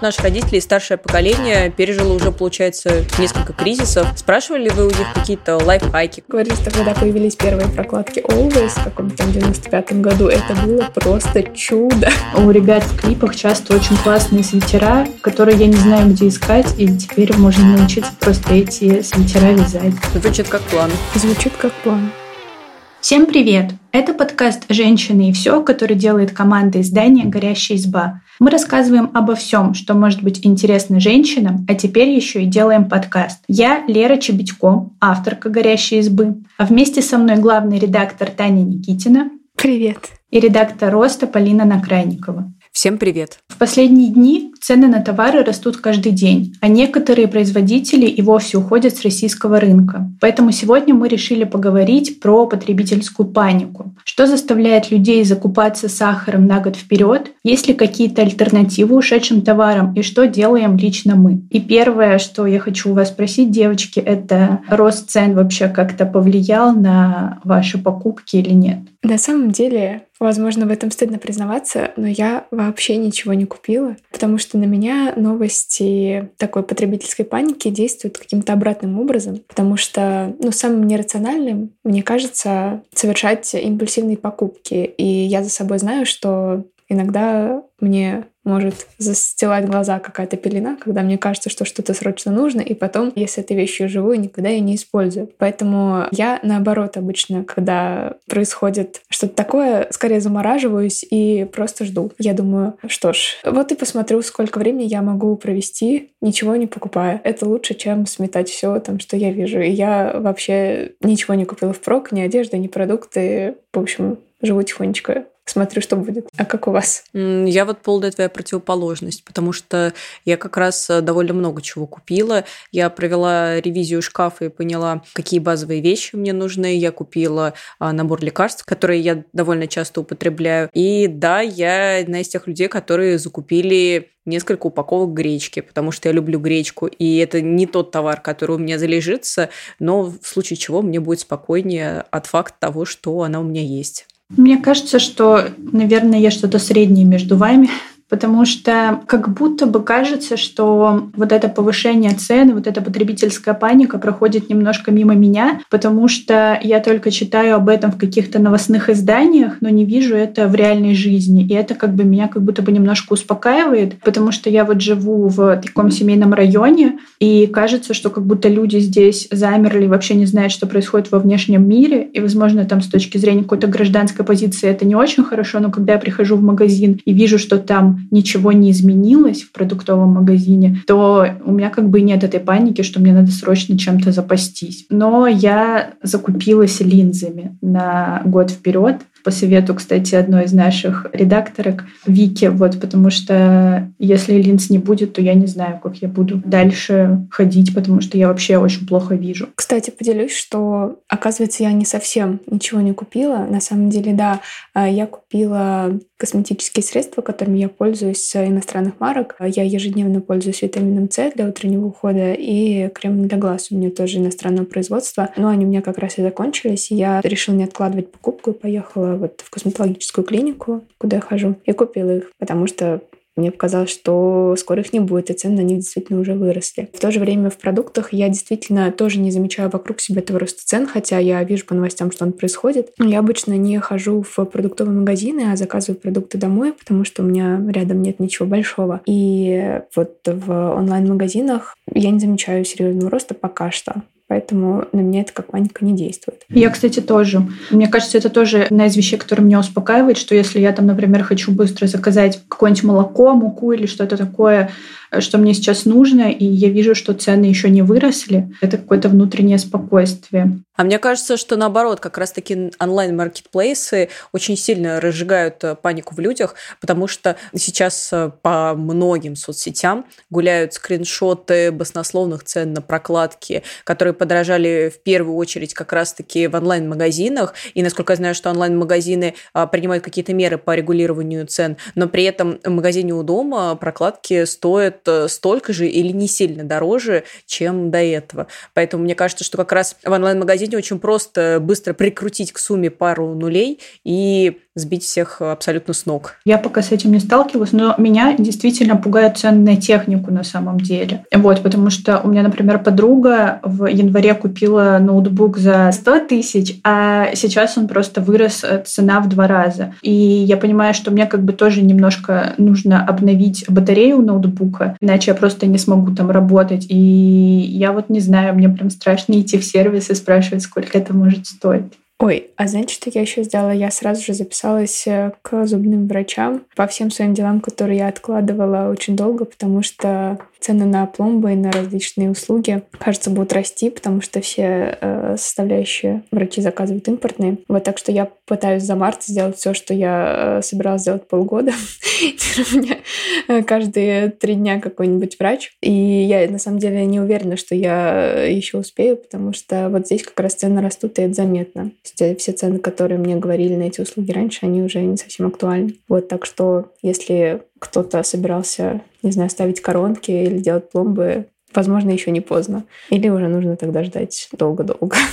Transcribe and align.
наши 0.00 0.22
родители 0.22 0.56
и 0.56 0.60
старшее 0.60 0.98
поколение 0.98 1.70
пережило 1.70 2.12
уже, 2.12 2.32
получается, 2.32 3.04
несколько 3.18 3.52
кризисов. 3.52 4.06
Спрашивали 4.16 4.64
ли 4.64 4.70
вы 4.70 4.86
у 4.86 4.90
них 4.90 5.06
какие-то 5.14 5.56
лайфхаки? 5.56 6.24
Говорили, 6.28 6.54
что 6.54 6.70
когда 6.70 6.94
появились 6.94 7.36
первые 7.36 7.68
прокладки 7.68 8.20
Always 8.20 8.70
в 8.80 8.84
каком-то 8.84 9.22
95-м 9.24 10.02
году, 10.02 10.28
это 10.28 10.54
было 10.54 10.88
просто 10.94 11.42
чудо. 11.42 12.10
У 12.36 12.50
ребят 12.50 12.82
в 12.84 13.00
клипах 13.00 13.36
часто 13.36 13.74
очень 13.74 13.96
классные 13.98 14.44
свитера, 14.44 15.06
которые 15.20 15.56
я 15.58 15.66
не 15.66 15.76
знаю, 15.76 16.10
где 16.10 16.28
искать, 16.28 16.74
и 16.78 16.86
теперь 16.96 17.36
можно 17.36 17.76
научиться 17.76 18.12
просто 18.20 18.54
эти 18.54 19.02
свитера 19.02 19.52
вязать. 19.52 19.94
Звучит 20.14 20.48
как 20.48 20.62
план. 20.62 20.90
Звучит 21.14 21.52
как 21.56 21.72
план. 21.72 22.10
Всем 23.00 23.26
привет! 23.26 23.74
Это 23.92 24.12
подкаст 24.12 24.64
«Женщины 24.68 25.30
и 25.30 25.32
все», 25.32 25.62
который 25.62 25.94
делает 25.96 26.32
команда 26.32 26.80
издания 26.80 27.24
«Горящая 27.26 27.78
изба». 27.78 28.22
Мы 28.40 28.50
рассказываем 28.50 29.12
обо 29.14 29.36
всем, 29.36 29.74
что 29.74 29.94
может 29.94 30.20
быть 30.24 30.44
интересно 30.44 30.98
женщинам, 30.98 31.64
а 31.68 31.74
теперь 31.74 32.08
еще 32.08 32.42
и 32.42 32.46
делаем 32.46 32.88
подкаст. 32.88 33.44
Я 33.46 33.84
Лера 33.86 34.16
Чебедько, 34.16 34.90
авторка 35.00 35.48
«Горящей 35.48 36.00
избы», 36.00 36.42
а 36.58 36.66
вместе 36.66 37.00
со 37.00 37.18
мной 37.18 37.36
главный 37.36 37.78
редактор 37.78 38.30
Таня 38.30 38.64
Никитина. 38.64 39.30
Привет! 39.54 40.08
И 40.32 40.40
редактор 40.40 40.92
«Роста» 40.92 41.28
Полина 41.28 41.64
Накрайникова. 41.64 42.52
Всем 42.78 42.96
привет! 42.96 43.40
В 43.48 43.58
последние 43.58 44.08
дни 44.08 44.52
цены 44.60 44.86
на 44.86 45.02
товары 45.02 45.42
растут 45.42 45.78
каждый 45.78 46.12
день, 46.12 46.54
а 46.60 46.68
некоторые 46.68 47.26
производители 47.26 48.06
и 48.06 48.22
вовсе 48.22 48.56
уходят 48.58 48.94
с 48.94 49.02
российского 49.02 49.58
рынка. 49.58 50.08
Поэтому 50.20 50.52
сегодня 50.52 50.94
мы 50.94 51.08
решили 51.08 51.42
поговорить 51.42 52.20
про 52.20 52.46
потребительскую 52.46 53.30
панику. 53.30 53.96
Что 54.04 54.28
заставляет 54.28 54.92
людей 54.92 55.24
закупаться 55.24 55.88
сахаром 55.88 56.46
на 56.46 56.60
год 56.60 56.76
вперед? 56.76 57.32
Есть 57.42 57.66
ли 57.66 57.74
какие-то 57.74 58.22
альтернативы 58.22 58.96
ушедшим 58.96 59.42
товарам? 59.42 59.92
И 59.94 60.02
что 60.02 60.28
делаем 60.28 60.76
лично 60.76 61.16
мы? 61.16 61.42
И 61.50 61.58
первое, 61.58 62.18
что 62.18 62.46
я 62.46 62.60
хочу 62.60 62.92
у 62.92 62.94
вас 62.94 63.08
спросить, 63.08 63.50
девочки, 63.50 63.98
это 63.98 64.60
рост 64.68 65.10
цен 65.10 65.34
вообще 65.34 65.66
как-то 65.66 66.06
повлиял 66.06 66.72
на 66.72 67.40
ваши 67.42 67.76
покупки 67.76 68.36
или 68.36 68.54
нет? 68.54 68.78
На 69.02 69.18
самом 69.18 69.50
деле, 69.50 70.02
возможно, 70.20 70.66
в 70.66 70.70
этом 70.70 70.90
стыдно 70.90 71.18
признаваться, 71.18 71.92
но 71.96 72.06
я 72.06 72.46
вообще 72.50 72.96
ничего 72.96 73.34
не 73.34 73.44
купила, 73.44 73.96
потому 74.10 74.38
что 74.38 74.58
на 74.58 74.64
меня 74.64 75.12
новости 75.16 76.30
такой 76.36 76.62
потребительской 76.62 77.24
паники 77.24 77.68
действуют 77.68 78.18
каким-то 78.18 78.52
обратным 78.52 78.98
образом, 78.98 79.40
потому 79.46 79.76
что, 79.76 80.34
ну, 80.40 80.52
самым 80.52 80.86
нерациональным, 80.86 81.72
мне 81.84 82.02
кажется, 82.02 82.82
совершать 82.94 83.54
импульсивные 83.54 84.16
покупки. 84.16 84.74
И 84.96 85.04
я 85.04 85.42
за 85.42 85.50
собой 85.50 85.78
знаю, 85.78 86.06
что 86.06 86.64
иногда 86.88 87.62
мне 87.80 88.26
может 88.48 88.86
застилать 88.96 89.66
глаза 89.66 89.98
какая-то 89.98 90.36
пелена, 90.36 90.76
когда 90.76 91.02
мне 91.02 91.18
кажется, 91.18 91.50
что 91.50 91.64
что-то 91.64 91.92
срочно 91.92 92.32
нужно, 92.32 92.62
и 92.62 92.74
потом, 92.74 93.12
если 93.14 93.42
этой 93.42 93.56
вещью 93.56 93.88
живу, 93.88 94.14
никогда 94.14 94.48
ее 94.48 94.60
не 94.60 94.76
использую. 94.76 95.30
Поэтому 95.38 96.06
я, 96.10 96.40
наоборот, 96.42 96.96
обычно, 96.96 97.44
когда 97.44 98.14
происходит 98.26 99.02
что-то 99.10 99.34
такое, 99.34 99.88
скорее 99.90 100.20
замораживаюсь 100.20 101.04
и 101.08 101.46
просто 101.52 101.84
жду. 101.84 102.10
Я 102.18 102.32
думаю, 102.32 102.74
что 102.86 103.12
ж, 103.12 103.36
вот 103.44 103.70
и 103.70 103.76
посмотрю, 103.76 104.22
сколько 104.22 104.58
времени 104.58 104.84
я 104.84 105.02
могу 105.02 105.36
провести, 105.36 106.12
ничего 106.22 106.56
не 106.56 106.66
покупая. 106.66 107.20
Это 107.24 107.46
лучше, 107.46 107.74
чем 107.74 108.06
сметать 108.06 108.48
все 108.48 108.80
там, 108.80 108.98
что 108.98 109.16
я 109.16 109.30
вижу. 109.30 109.60
И 109.60 109.70
я 109.70 110.12
вообще 110.14 110.92
ничего 111.02 111.34
не 111.34 111.44
купила 111.44 111.74
впрок, 111.74 112.12
ни 112.12 112.20
одежды, 112.20 112.56
ни 112.56 112.68
продукты. 112.68 113.56
В 113.74 113.78
общем, 113.78 114.18
живу 114.40 114.62
тихонечко 114.62 115.26
смотрю, 115.50 115.82
что 115.82 115.96
будет. 115.96 116.28
А 116.36 116.44
как 116.44 116.68
у 116.68 116.70
вас? 116.70 117.04
Я 117.12 117.64
вот 117.64 117.78
полная 117.82 118.10
твоя 118.10 118.28
противоположность, 118.28 119.24
потому 119.24 119.52
что 119.52 119.92
я 120.24 120.36
как 120.36 120.56
раз 120.56 120.88
э, 120.90 121.00
довольно 121.00 121.34
много 121.34 121.62
чего 121.62 121.86
купила. 121.86 122.44
Я 122.72 122.90
провела 122.90 123.60
ревизию 123.60 124.02
шкафа 124.02 124.46
и 124.46 124.48
поняла, 124.48 125.02
какие 125.12 125.40
базовые 125.40 125.80
вещи 125.80 126.16
мне 126.16 126.32
нужны. 126.32 126.76
Я 126.76 126.92
купила 126.92 127.54
а, 127.78 127.92
набор 127.92 128.22
лекарств, 128.22 128.64
которые 128.64 129.00
я 129.00 129.24
довольно 129.32 129.66
часто 129.66 130.00
употребляю. 130.00 130.70
И 130.72 131.06
да, 131.06 131.40
я 131.40 131.98
одна 131.98 132.20
из 132.20 132.28
тех 132.28 132.46
людей, 132.46 132.68
которые 132.68 133.18
закупили 133.18 134.10
несколько 134.28 134.66
упаковок 134.66 135.14
гречки, 135.14 135.60
потому 135.60 135.90
что 135.90 136.08
я 136.08 136.12
люблю 136.12 136.38
гречку, 136.38 136.86
и 136.86 137.16
это 137.16 137.40
не 137.40 137.66
тот 137.66 137.90
товар, 137.90 138.20
который 138.20 138.56
у 138.56 138.58
меня 138.58 138.78
залежится, 138.78 139.48
но 139.78 140.02
в 140.04 140.20
случае 140.22 140.58
чего 140.58 140.82
мне 140.82 141.00
будет 141.00 141.20
спокойнее 141.20 142.04
от 142.10 142.26
факта 142.26 142.56
того, 142.60 142.84
что 142.84 143.22
она 143.22 143.40
у 143.40 143.44
меня 143.44 143.62
есть. 143.62 144.06
Мне 144.36 144.58
кажется, 144.58 144.98
что, 144.98 145.48
наверное, 145.56 146.18
я 146.18 146.30
что-то 146.30 146.58
среднее 146.58 147.04
между 147.04 147.36
вами 147.36 147.70
потому 148.08 148.44
что 148.44 149.00
как 149.06 149.28
будто 149.28 149.66
бы 149.66 149.82
кажется, 149.82 150.36
что 150.36 151.10
вот 151.14 151.32
это 151.32 151.48
повышение 151.48 152.12
цены, 152.12 152.54
вот 152.54 152.66
эта 152.66 152.80
потребительская 152.80 153.54
паника 153.54 153.98
проходит 153.98 154.48
немножко 154.48 154.90
мимо 154.90 155.14
меня, 155.14 155.60
потому 155.70 156.08
что 156.08 156.58
я 156.62 156.80
только 156.80 157.10
читаю 157.10 157.56
об 157.56 157.68
этом 157.68 157.92
в 157.92 157.98
каких-то 157.98 158.38
новостных 158.38 158.88
изданиях, 158.88 159.58
но 159.60 159.68
не 159.68 159.84
вижу 159.84 160.14
это 160.16 160.48
в 160.48 160.54
реальной 160.54 160.94
жизни. 160.94 161.46
И 161.46 161.54
это 161.54 161.74
как 161.74 161.94
бы 161.94 162.04
меня 162.04 162.28
как 162.28 162.42
будто 162.42 162.62
бы 162.62 162.72
немножко 162.72 163.12
успокаивает, 163.12 164.00
потому 164.00 164.32
что 164.32 164.48
я 164.50 164.64
вот 164.64 164.80
живу 164.80 165.28
в 165.28 165.56
таком 165.56 165.90
семейном 165.90 166.32
районе, 166.32 166.98
и 167.20 167.46
кажется, 167.46 167.94
что 167.94 168.10
как 168.10 168.24
будто 168.24 168.48
люди 168.48 168.78
здесь 168.78 169.28
замерли, 169.30 169.86
вообще 169.86 170.14
не 170.14 170.26
знают, 170.26 170.52
что 170.52 170.66
происходит 170.66 171.12
во 171.12 171.18
внешнем 171.18 171.68
мире, 171.68 172.08
и, 172.12 172.20
возможно, 172.20 172.64
там 172.64 172.80
с 172.80 172.86
точки 172.86 173.18
зрения 173.18 173.42
какой-то 173.42 173.66
гражданской 173.66 174.24
позиции 174.24 174.68
это 174.68 174.86
не 174.86 174.94
очень 174.94 175.24
хорошо, 175.24 175.60
но 175.60 175.70
когда 175.70 175.94
я 175.94 175.98
прихожу 175.98 176.36
в 176.36 176.42
магазин 176.42 177.00
и 177.04 177.12
вижу, 177.12 177.38
что 177.38 177.58
там 177.58 177.97
ничего 178.10 178.52
не 178.52 178.70
изменилось 178.70 179.42
в 179.42 179.52
продуктовом 179.52 180.14
магазине, 180.14 180.82
то 180.86 181.26
у 181.44 181.52
меня 181.52 181.70
как 181.70 181.88
бы 181.88 182.00
нет 182.00 182.24
этой 182.24 182.40
паники, 182.40 182.82
что 182.82 183.00
мне 183.00 183.12
надо 183.12 183.30
срочно 183.30 183.78
чем-то 183.78 184.12
запастись. 184.12 184.86
Но 184.90 185.26
я 185.26 185.90
закупилась 186.02 186.80
линзами 186.80 187.56
на 187.60 188.22
год 188.24 188.50
вперед 188.50 188.96
по 189.24 189.30
совету, 189.30 189.74
кстати, 189.74 190.14
одной 190.14 190.44
из 190.44 190.52
наших 190.52 191.06
редакторок 191.12 191.84
Вики, 192.06 192.46
вот, 192.46 192.80
потому 192.80 193.10
что 193.10 193.92
если 193.98 194.40
линз 194.40 194.70
не 194.70 194.78
будет, 194.78 195.12
то 195.12 195.20
я 195.20 195.34
не 195.34 195.46
знаю, 195.46 195.80
как 195.82 195.96
я 195.96 196.08
буду 196.08 196.40
дальше 196.44 197.26
ходить, 197.30 197.74
потому 197.74 198.00
что 198.00 198.16
я 198.16 198.28
вообще 198.28 198.58
очень 198.58 198.86
плохо 198.86 199.14
вижу. 199.16 199.48
Кстати, 199.54 199.90
поделюсь, 199.90 200.32
что, 200.32 201.00
оказывается, 201.08 201.62
я 201.62 201.72
не 201.72 201.84
совсем 201.84 202.40
ничего 202.46 202.80
не 202.80 202.92
купила. 202.92 203.46
На 203.50 203.60
самом 203.60 203.90
деле, 203.90 204.12
да, 204.14 204.40
а, 204.72 204.88
я 204.88 205.06
купила 205.06 205.98
косметические 206.18 206.82
средства, 206.82 207.22
которыми 207.22 207.58
я 207.58 207.68
пользуюсь 207.68 208.34
иностранных 208.34 209.00
марок. 209.00 209.36
Я 209.40 209.62
ежедневно 209.62 210.20
пользуюсь 210.20 210.62
витамином 210.62 211.10
С 211.10 211.32
для 211.34 211.46
утреннего 211.48 211.86
ухода 211.86 212.34
и 212.34 212.88
кремом 212.88 213.28
для 213.28 213.38
глаз 213.38 213.68
у 213.70 213.76
меня 213.76 213.90
тоже 213.90 214.18
иностранного 214.18 214.66
производства. 214.66 215.30
Но 215.36 215.48
они 215.48 215.64
у 215.64 215.68
меня 215.68 215.80
как 215.80 215.98
раз 215.98 216.18
и 216.18 216.22
закончились, 216.22 216.90
и 216.90 216.96
я 216.96 217.20
решила 217.22 217.54
не 217.54 217.64
откладывать 217.64 218.10
покупку 218.10 218.50
и 218.50 218.54
поехала 218.54 219.16
вот 219.16 219.42
в 219.44 219.50
косметологическую 219.50 220.24
клинику, 220.24 220.84
куда 220.98 221.16
я 221.16 221.22
хожу, 221.22 221.54
и 221.64 221.72
купила 221.72 222.18
их, 222.18 222.32
потому 222.38 222.66
что 222.66 223.00
мне 223.38 223.50
показалось, 223.50 223.90
что 223.90 224.54
скоро 224.58 224.80
их 224.80 224.92
не 224.92 225.00
будет, 225.00 225.30
и 225.30 225.32
цены 225.32 225.56
на 225.56 225.60
них 225.60 225.78
действительно 225.78 226.20
уже 226.20 226.34
выросли. 226.34 226.88
В 226.92 227.00
то 227.00 227.10
же 227.10 227.20
время 227.20 227.50
в 227.50 227.56
продуктах 227.56 228.12
я 228.12 228.28
действительно 228.28 228.90
тоже 228.92 229.18
не 229.18 229.30
замечаю 229.30 229.70
вокруг 229.70 230.00
себя 230.00 230.20
этого 230.20 230.38
роста 230.38 230.62
цен, 230.64 230.86
хотя 230.86 231.18
я 231.18 231.42
вижу 231.44 231.66
по 231.66 231.74
новостям, 231.74 232.10
что 232.12 232.24
он 232.24 232.32
происходит. 232.32 232.90
Я 232.98 233.20
обычно 233.20 233.54
не 233.54 233.78
хожу 233.78 234.22
в 234.22 234.44
продуктовые 234.44 234.98
магазины, 234.98 235.52
а 235.52 235.56
заказываю 235.56 236.00
продукты 236.00 236.38
домой, 236.38 236.72
потому 236.72 237.04
что 237.04 237.22
у 237.22 237.26
меня 237.26 237.62
рядом 237.68 238.02
нет 238.02 238.20
ничего 238.20 238.46
большого. 238.46 239.00
И 239.06 239.80
вот 239.94 240.18
в 240.26 240.50
онлайн-магазинах 240.50 241.74
я 241.92 242.10
не 242.10 242.18
замечаю 242.18 242.64
серьезного 242.64 243.10
роста 243.10 243.34
пока 243.34 243.70
что. 243.70 244.02
Поэтому 244.28 244.84
на 244.92 245.00
меня 245.00 245.22
это 245.22 245.32
как 245.32 245.46
паника 245.46 245.84
не 245.84 245.96
действует. 245.96 246.42
Я, 246.50 246.68
кстати, 246.70 247.00
тоже. 247.00 247.46
Мне 247.70 247.88
кажется, 247.88 248.18
это 248.18 248.28
тоже 248.28 248.64
одна 248.64 248.86
из 248.86 248.96
вещей, 248.96 249.16
которая 249.16 249.46
меня 249.46 249.58
успокаивает, 249.58 250.18
что 250.18 250.34
если 250.34 250.60
я 250.60 250.72
там, 250.72 250.86
например, 250.86 251.24
хочу 251.24 251.50
быстро 251.50 251.86
заказать 251.86 252.42
какое-нибудь 252.46 252.84
молоко, 252.84 253.32
муку 253.32 253.72
или 253.72 253.86
что-то 253.86 254.18
такое, 254.18 254.70
что 255.18 255.38
мне 255.38 255.54
сейчас 255.54 255.84
нужно, 255.84 256.30
и 256.30 256.44
я 256.44 256.68
вижу, 256.68 256.94
что 256.94 257.14
цены 257.14 257.46
еще 257.46 257.70
не 257.70 257.82
выросли, 257.82 258.52
это 258.60 258.76
какое-то 258.76 259.08
внутреннее 259.08 259.58
спокойствие. 259.58 260.60
А 260.76 260.84
мне 260.84 260.98
кажется, 260.98 261.36
что 261.36 261.56
наоборот, 261.56 261.98
как 261.98 262.18
раз-таки 262.18 262.70
онлайн-маркетплейсы 262.78 264.10
очень 264.32 264.56
сильно 264.56 265.00
разжигают 265.00 265.64
э, 265.64 265.74
панику 265.74 266.14
в 266.14 266.20
людях, 266.20 266.54
потому 266.80 267.08
что 267.08 267.36
сейчас 267.56 268.10
э, 268.12 268.30
по 268.42 268.74
многим 268.74 269.34
соцсетям 269.34 270.04
гуляют 270.30 270.74
скриншоты 270.74 271.72
баснословных 271.72 272.44
цен 272.44 272.74
на 272.74 272.80
прокладки, 272.80 273.64
которые 273.82 274.14
подорожали 274.18 274.92
в 274.94 275.00
первую 275.02 275.36
очередь 275.36 275.74
как 275.74 275.92
раз-таки 275.92 276.46
в 276.46 276.54
онлайн-магазинах. 276.54 277.54
И, 277.74 277.82
насколько 277.82 278.12
я 278.12 278.16
знаю, 278.16 278.34
что 278.34 278.50
онлайн-магазины 278.50 279.34
а, 279.52 279.66
принимают 279.66 280.04
какие-то 280.04 280.34
меры 280.34 280.58
по 280.58 280.74
регулированию 280.74 281.46
цен, 281.46 281.76
но 281.94 282.08
при 282.08 282.24
этом 282.24 282.58
в 282.62 282.70
магазине 282.70 283.14
у 283.14 283.22
дома 283.22 283.74
прокладки 283.76 284.44
стоят 284.44 285.06
э, 285.06 285.28
столько 285.28 285.72
же 285.72 285.86
или 285.86 286.12
не 286.12 286.28
сильно 286.28 286.64
дороже, 286.64 287.24
чем 287.46 287.90
до 287.90 287.98
этого. 287.98 288.48
Поэтому 288.74 289.04
мне 289.04 289.14
кажется, 289.14 289.44
что 289.44 289.56
как 289.56 289.72
раз 289.72 289.96
в 290.04 290.10
онлайн-магазине 290.10 290.76
очень 290.76 290.98
просто 290.98 291.58
быстро 291.60 291.94
прикрутить 291.94 292.52
к 292.52 292.58
сумме 292.58 292.90
пару 292.90 293.34
нулей 293.34 293.80
и 294.04 294.60
сбить 294.74 295.02
всех 295.02 295.42
абсолютно 295.42 295.92
с 295.92 296.06
ног. 296.06 296.36
Я 296.44 296.58
пока 296.58 296.82
с 296.82 296.92
этим 296.92 297.12
не 297.12 297.18
сталкивалась, 297.18 297.72
но 297.72 297.94
меня 297.98 298.34
действительно 298.38 298.96
пугает 298.96 299.38
цены 299.38 299.72
на 299.72 299.80
технику 299.80 300.32
на 300.32 300.44
самом 300.44 300.78
деле. 300.80 301.24
Вот, 301.32 301.62
потому 301.62 301.90
что 301.90 302.20
у 302.20 302.28
меня, 302.28 302.42
например, 302.42 302.82
подруга 302.82 303.60
в 303.62 303.86
январе 303.86 304.07
купила 304.34 304.98
ноутбук 305.00 305.58
за 305.58 305.90
100 305.92 306.20
тысяч, 306.26 306.80
а 306.84 307.34
сейчас 307.34 307.76
он 307.78 307.88
просто 307.88 308.20
вырос 308.20 308.64
э, 308.64 308.82
цена 308.84 309.20
в 309.20 309.28
два 309.28 309.46
раза. 309.46 309.94
И 310.02 310.12
я 310.12 310.56
понимаю, 310.56 310.94
что 310.94 311.10
мне 311.10 311.26
как 311.26 311.42
бы 311.42 311.52
тоже 311.52 311.82
немножко 311.82 312.54
нужно 312.58 313.04
обновить 313.04 313.64
батарею 313.68 314.22
ноутбука, 314.22 314.96
иначе 315.00 315.30
я 315.30 315.34
просто 315.34 315.66
не 315.66 315.78
смогу 315.78 316.14
там 316.14 316.30
работать. 316.30 316.86
И 316.88 316.96
я 316.96 317.92
вот 317.92 318.08
не 318.08 318.20
знаю, 318.20 318.54
мне 318.54 318.68
прям 318.68 318.90
страшно 318.90 319.38
идти 319.40 319.58
в 319.58 319.64
сервис 319.64 320.10
и 320.10 320.14
спрашивать, 320.14 320.62
сколько 320.62 320.98
это 320.98 321.14
может 321.14 321.46
стоить. 321.46 321.92
Ой, 322.20 322.50
а 322.56 322.66
знаете, 322.66 322.94
что 322.94 323.10
я 323.14 323.20
еще 323.20 323.44
сделала? 323.44 323.70
Я 323.70 323.92
сразу 323.92 324.24
же 324.24 324.34
записалась 324.34 325.06
э, 325.06 325.30
к 325.40 325.66
зубным 325.66 326.08
врачам 326.08 326.62
по 326.74 326.88
всем 326.88 327.12
своим 327.12 327.32
делам, 327.32 327.60
которые 327.60 327.98
я 327.98 328.08
откладывала 328.08 328.90
очень 328.90 329.14
долго, 329.14 329.44
потому 329.44 329.84
что 329.84 330.36
цены 330.60 330.84
на 330.84 331.06
пломбы 331.06 331.52
и 331.52 331.56
на 331.56 331.70
различные 331.70 332.30
услуги, 332.30 332.82
кажется, 332.98 333.30
будут 333.30 333.52
расти, 333.52 333.90
потому 333.90 334.20
что 334.20 334.40
все 334.40 334.98
э, 335.00 335.36
составляющие 335.38 336.22
врачи 336.30 336.60
заказывают 336.60 337.08
импортные. 337.08 337.58
Вот 337.68 337.84
так 337.84 337.98
что 337.98 338.12
я 338.12 338.28
пытаюсь 338.46 338.82
за 338.82 338.96
март 338.96 339.22
сделать 339.24 339.56
все, 339.56 339.74
что 339.74 339.94
я 339.94 340.58
э, 340.58 340.62
собиралась 340.62 341.02
сделать 341.02 341.28
полгода. 341.28 341.72
у 342.72 342.76
меня 342.76 342.98
э, 343.48 343.62
каждые 343.62 344.30
три 344.30 344.54
дня 344.54 344.80
какой-нибудь 344.80 345.38
врач. 345.38 345.72
И 345.80 345.92
я 345.92 346.48
на 346.50 346.58
самом 346.58 346.78
деле 346.78 347.04
не 347.06 347.20
уверена, 347.20 347.56
что 347.56 347.74
я 347.74 348.44
еще 348.44 348.78
успею, 348.78 349.16
потому 349.16 349.52
что 349.52 349.88
вот 349.88 350.06
здесь 350.06 350.22
как 350.22 350.38
раз 350.40 350.54
цены 350.54 350.80
растут, 350.80 351.18
и 351.18 351.22
это 351.22 351.34
заметно. 351.34 351.92
Э, 352.20 352.34
все 352.36 352.52
цены, 352.52 352.78
которые 352.78 353.18
мне 353.18 353.36
говорили 353.36 353.76
на 353.76 353.84
эти 353.84 354.00
услуги 354.00 354.32
раньше, 354.32 354.66
они 354.66 354.82
уже 354.82 355.00
не 355.00 355.16
совсем 355.16 355.46
актуальны. 355.46 355.94
Вот 356.08 356.28
так 356.28 356.46
что 356.46 356.92
если 357.02 357.62
кто-то 357.78 358.22
собирался, 358.22 359.02
не 359.22 359.30
знаю, 359.30 359.50
ставить 359.50 359.80
коронки 359.80 360.30
или 360.30 360.58
делать 360.58 360.90
пломбы, 360.90 361.46
возможно, 361.74 362.10
еще 362.10 362.30
не 362.30 362.40
поздно. 362.40 362.84
Или 363.10 363.28
уже 363.28 363.48
нужно 363.48 363.76
тогда 363.76 364.02
ждать 364.04 364.48
долго-долго. 364.52 365.16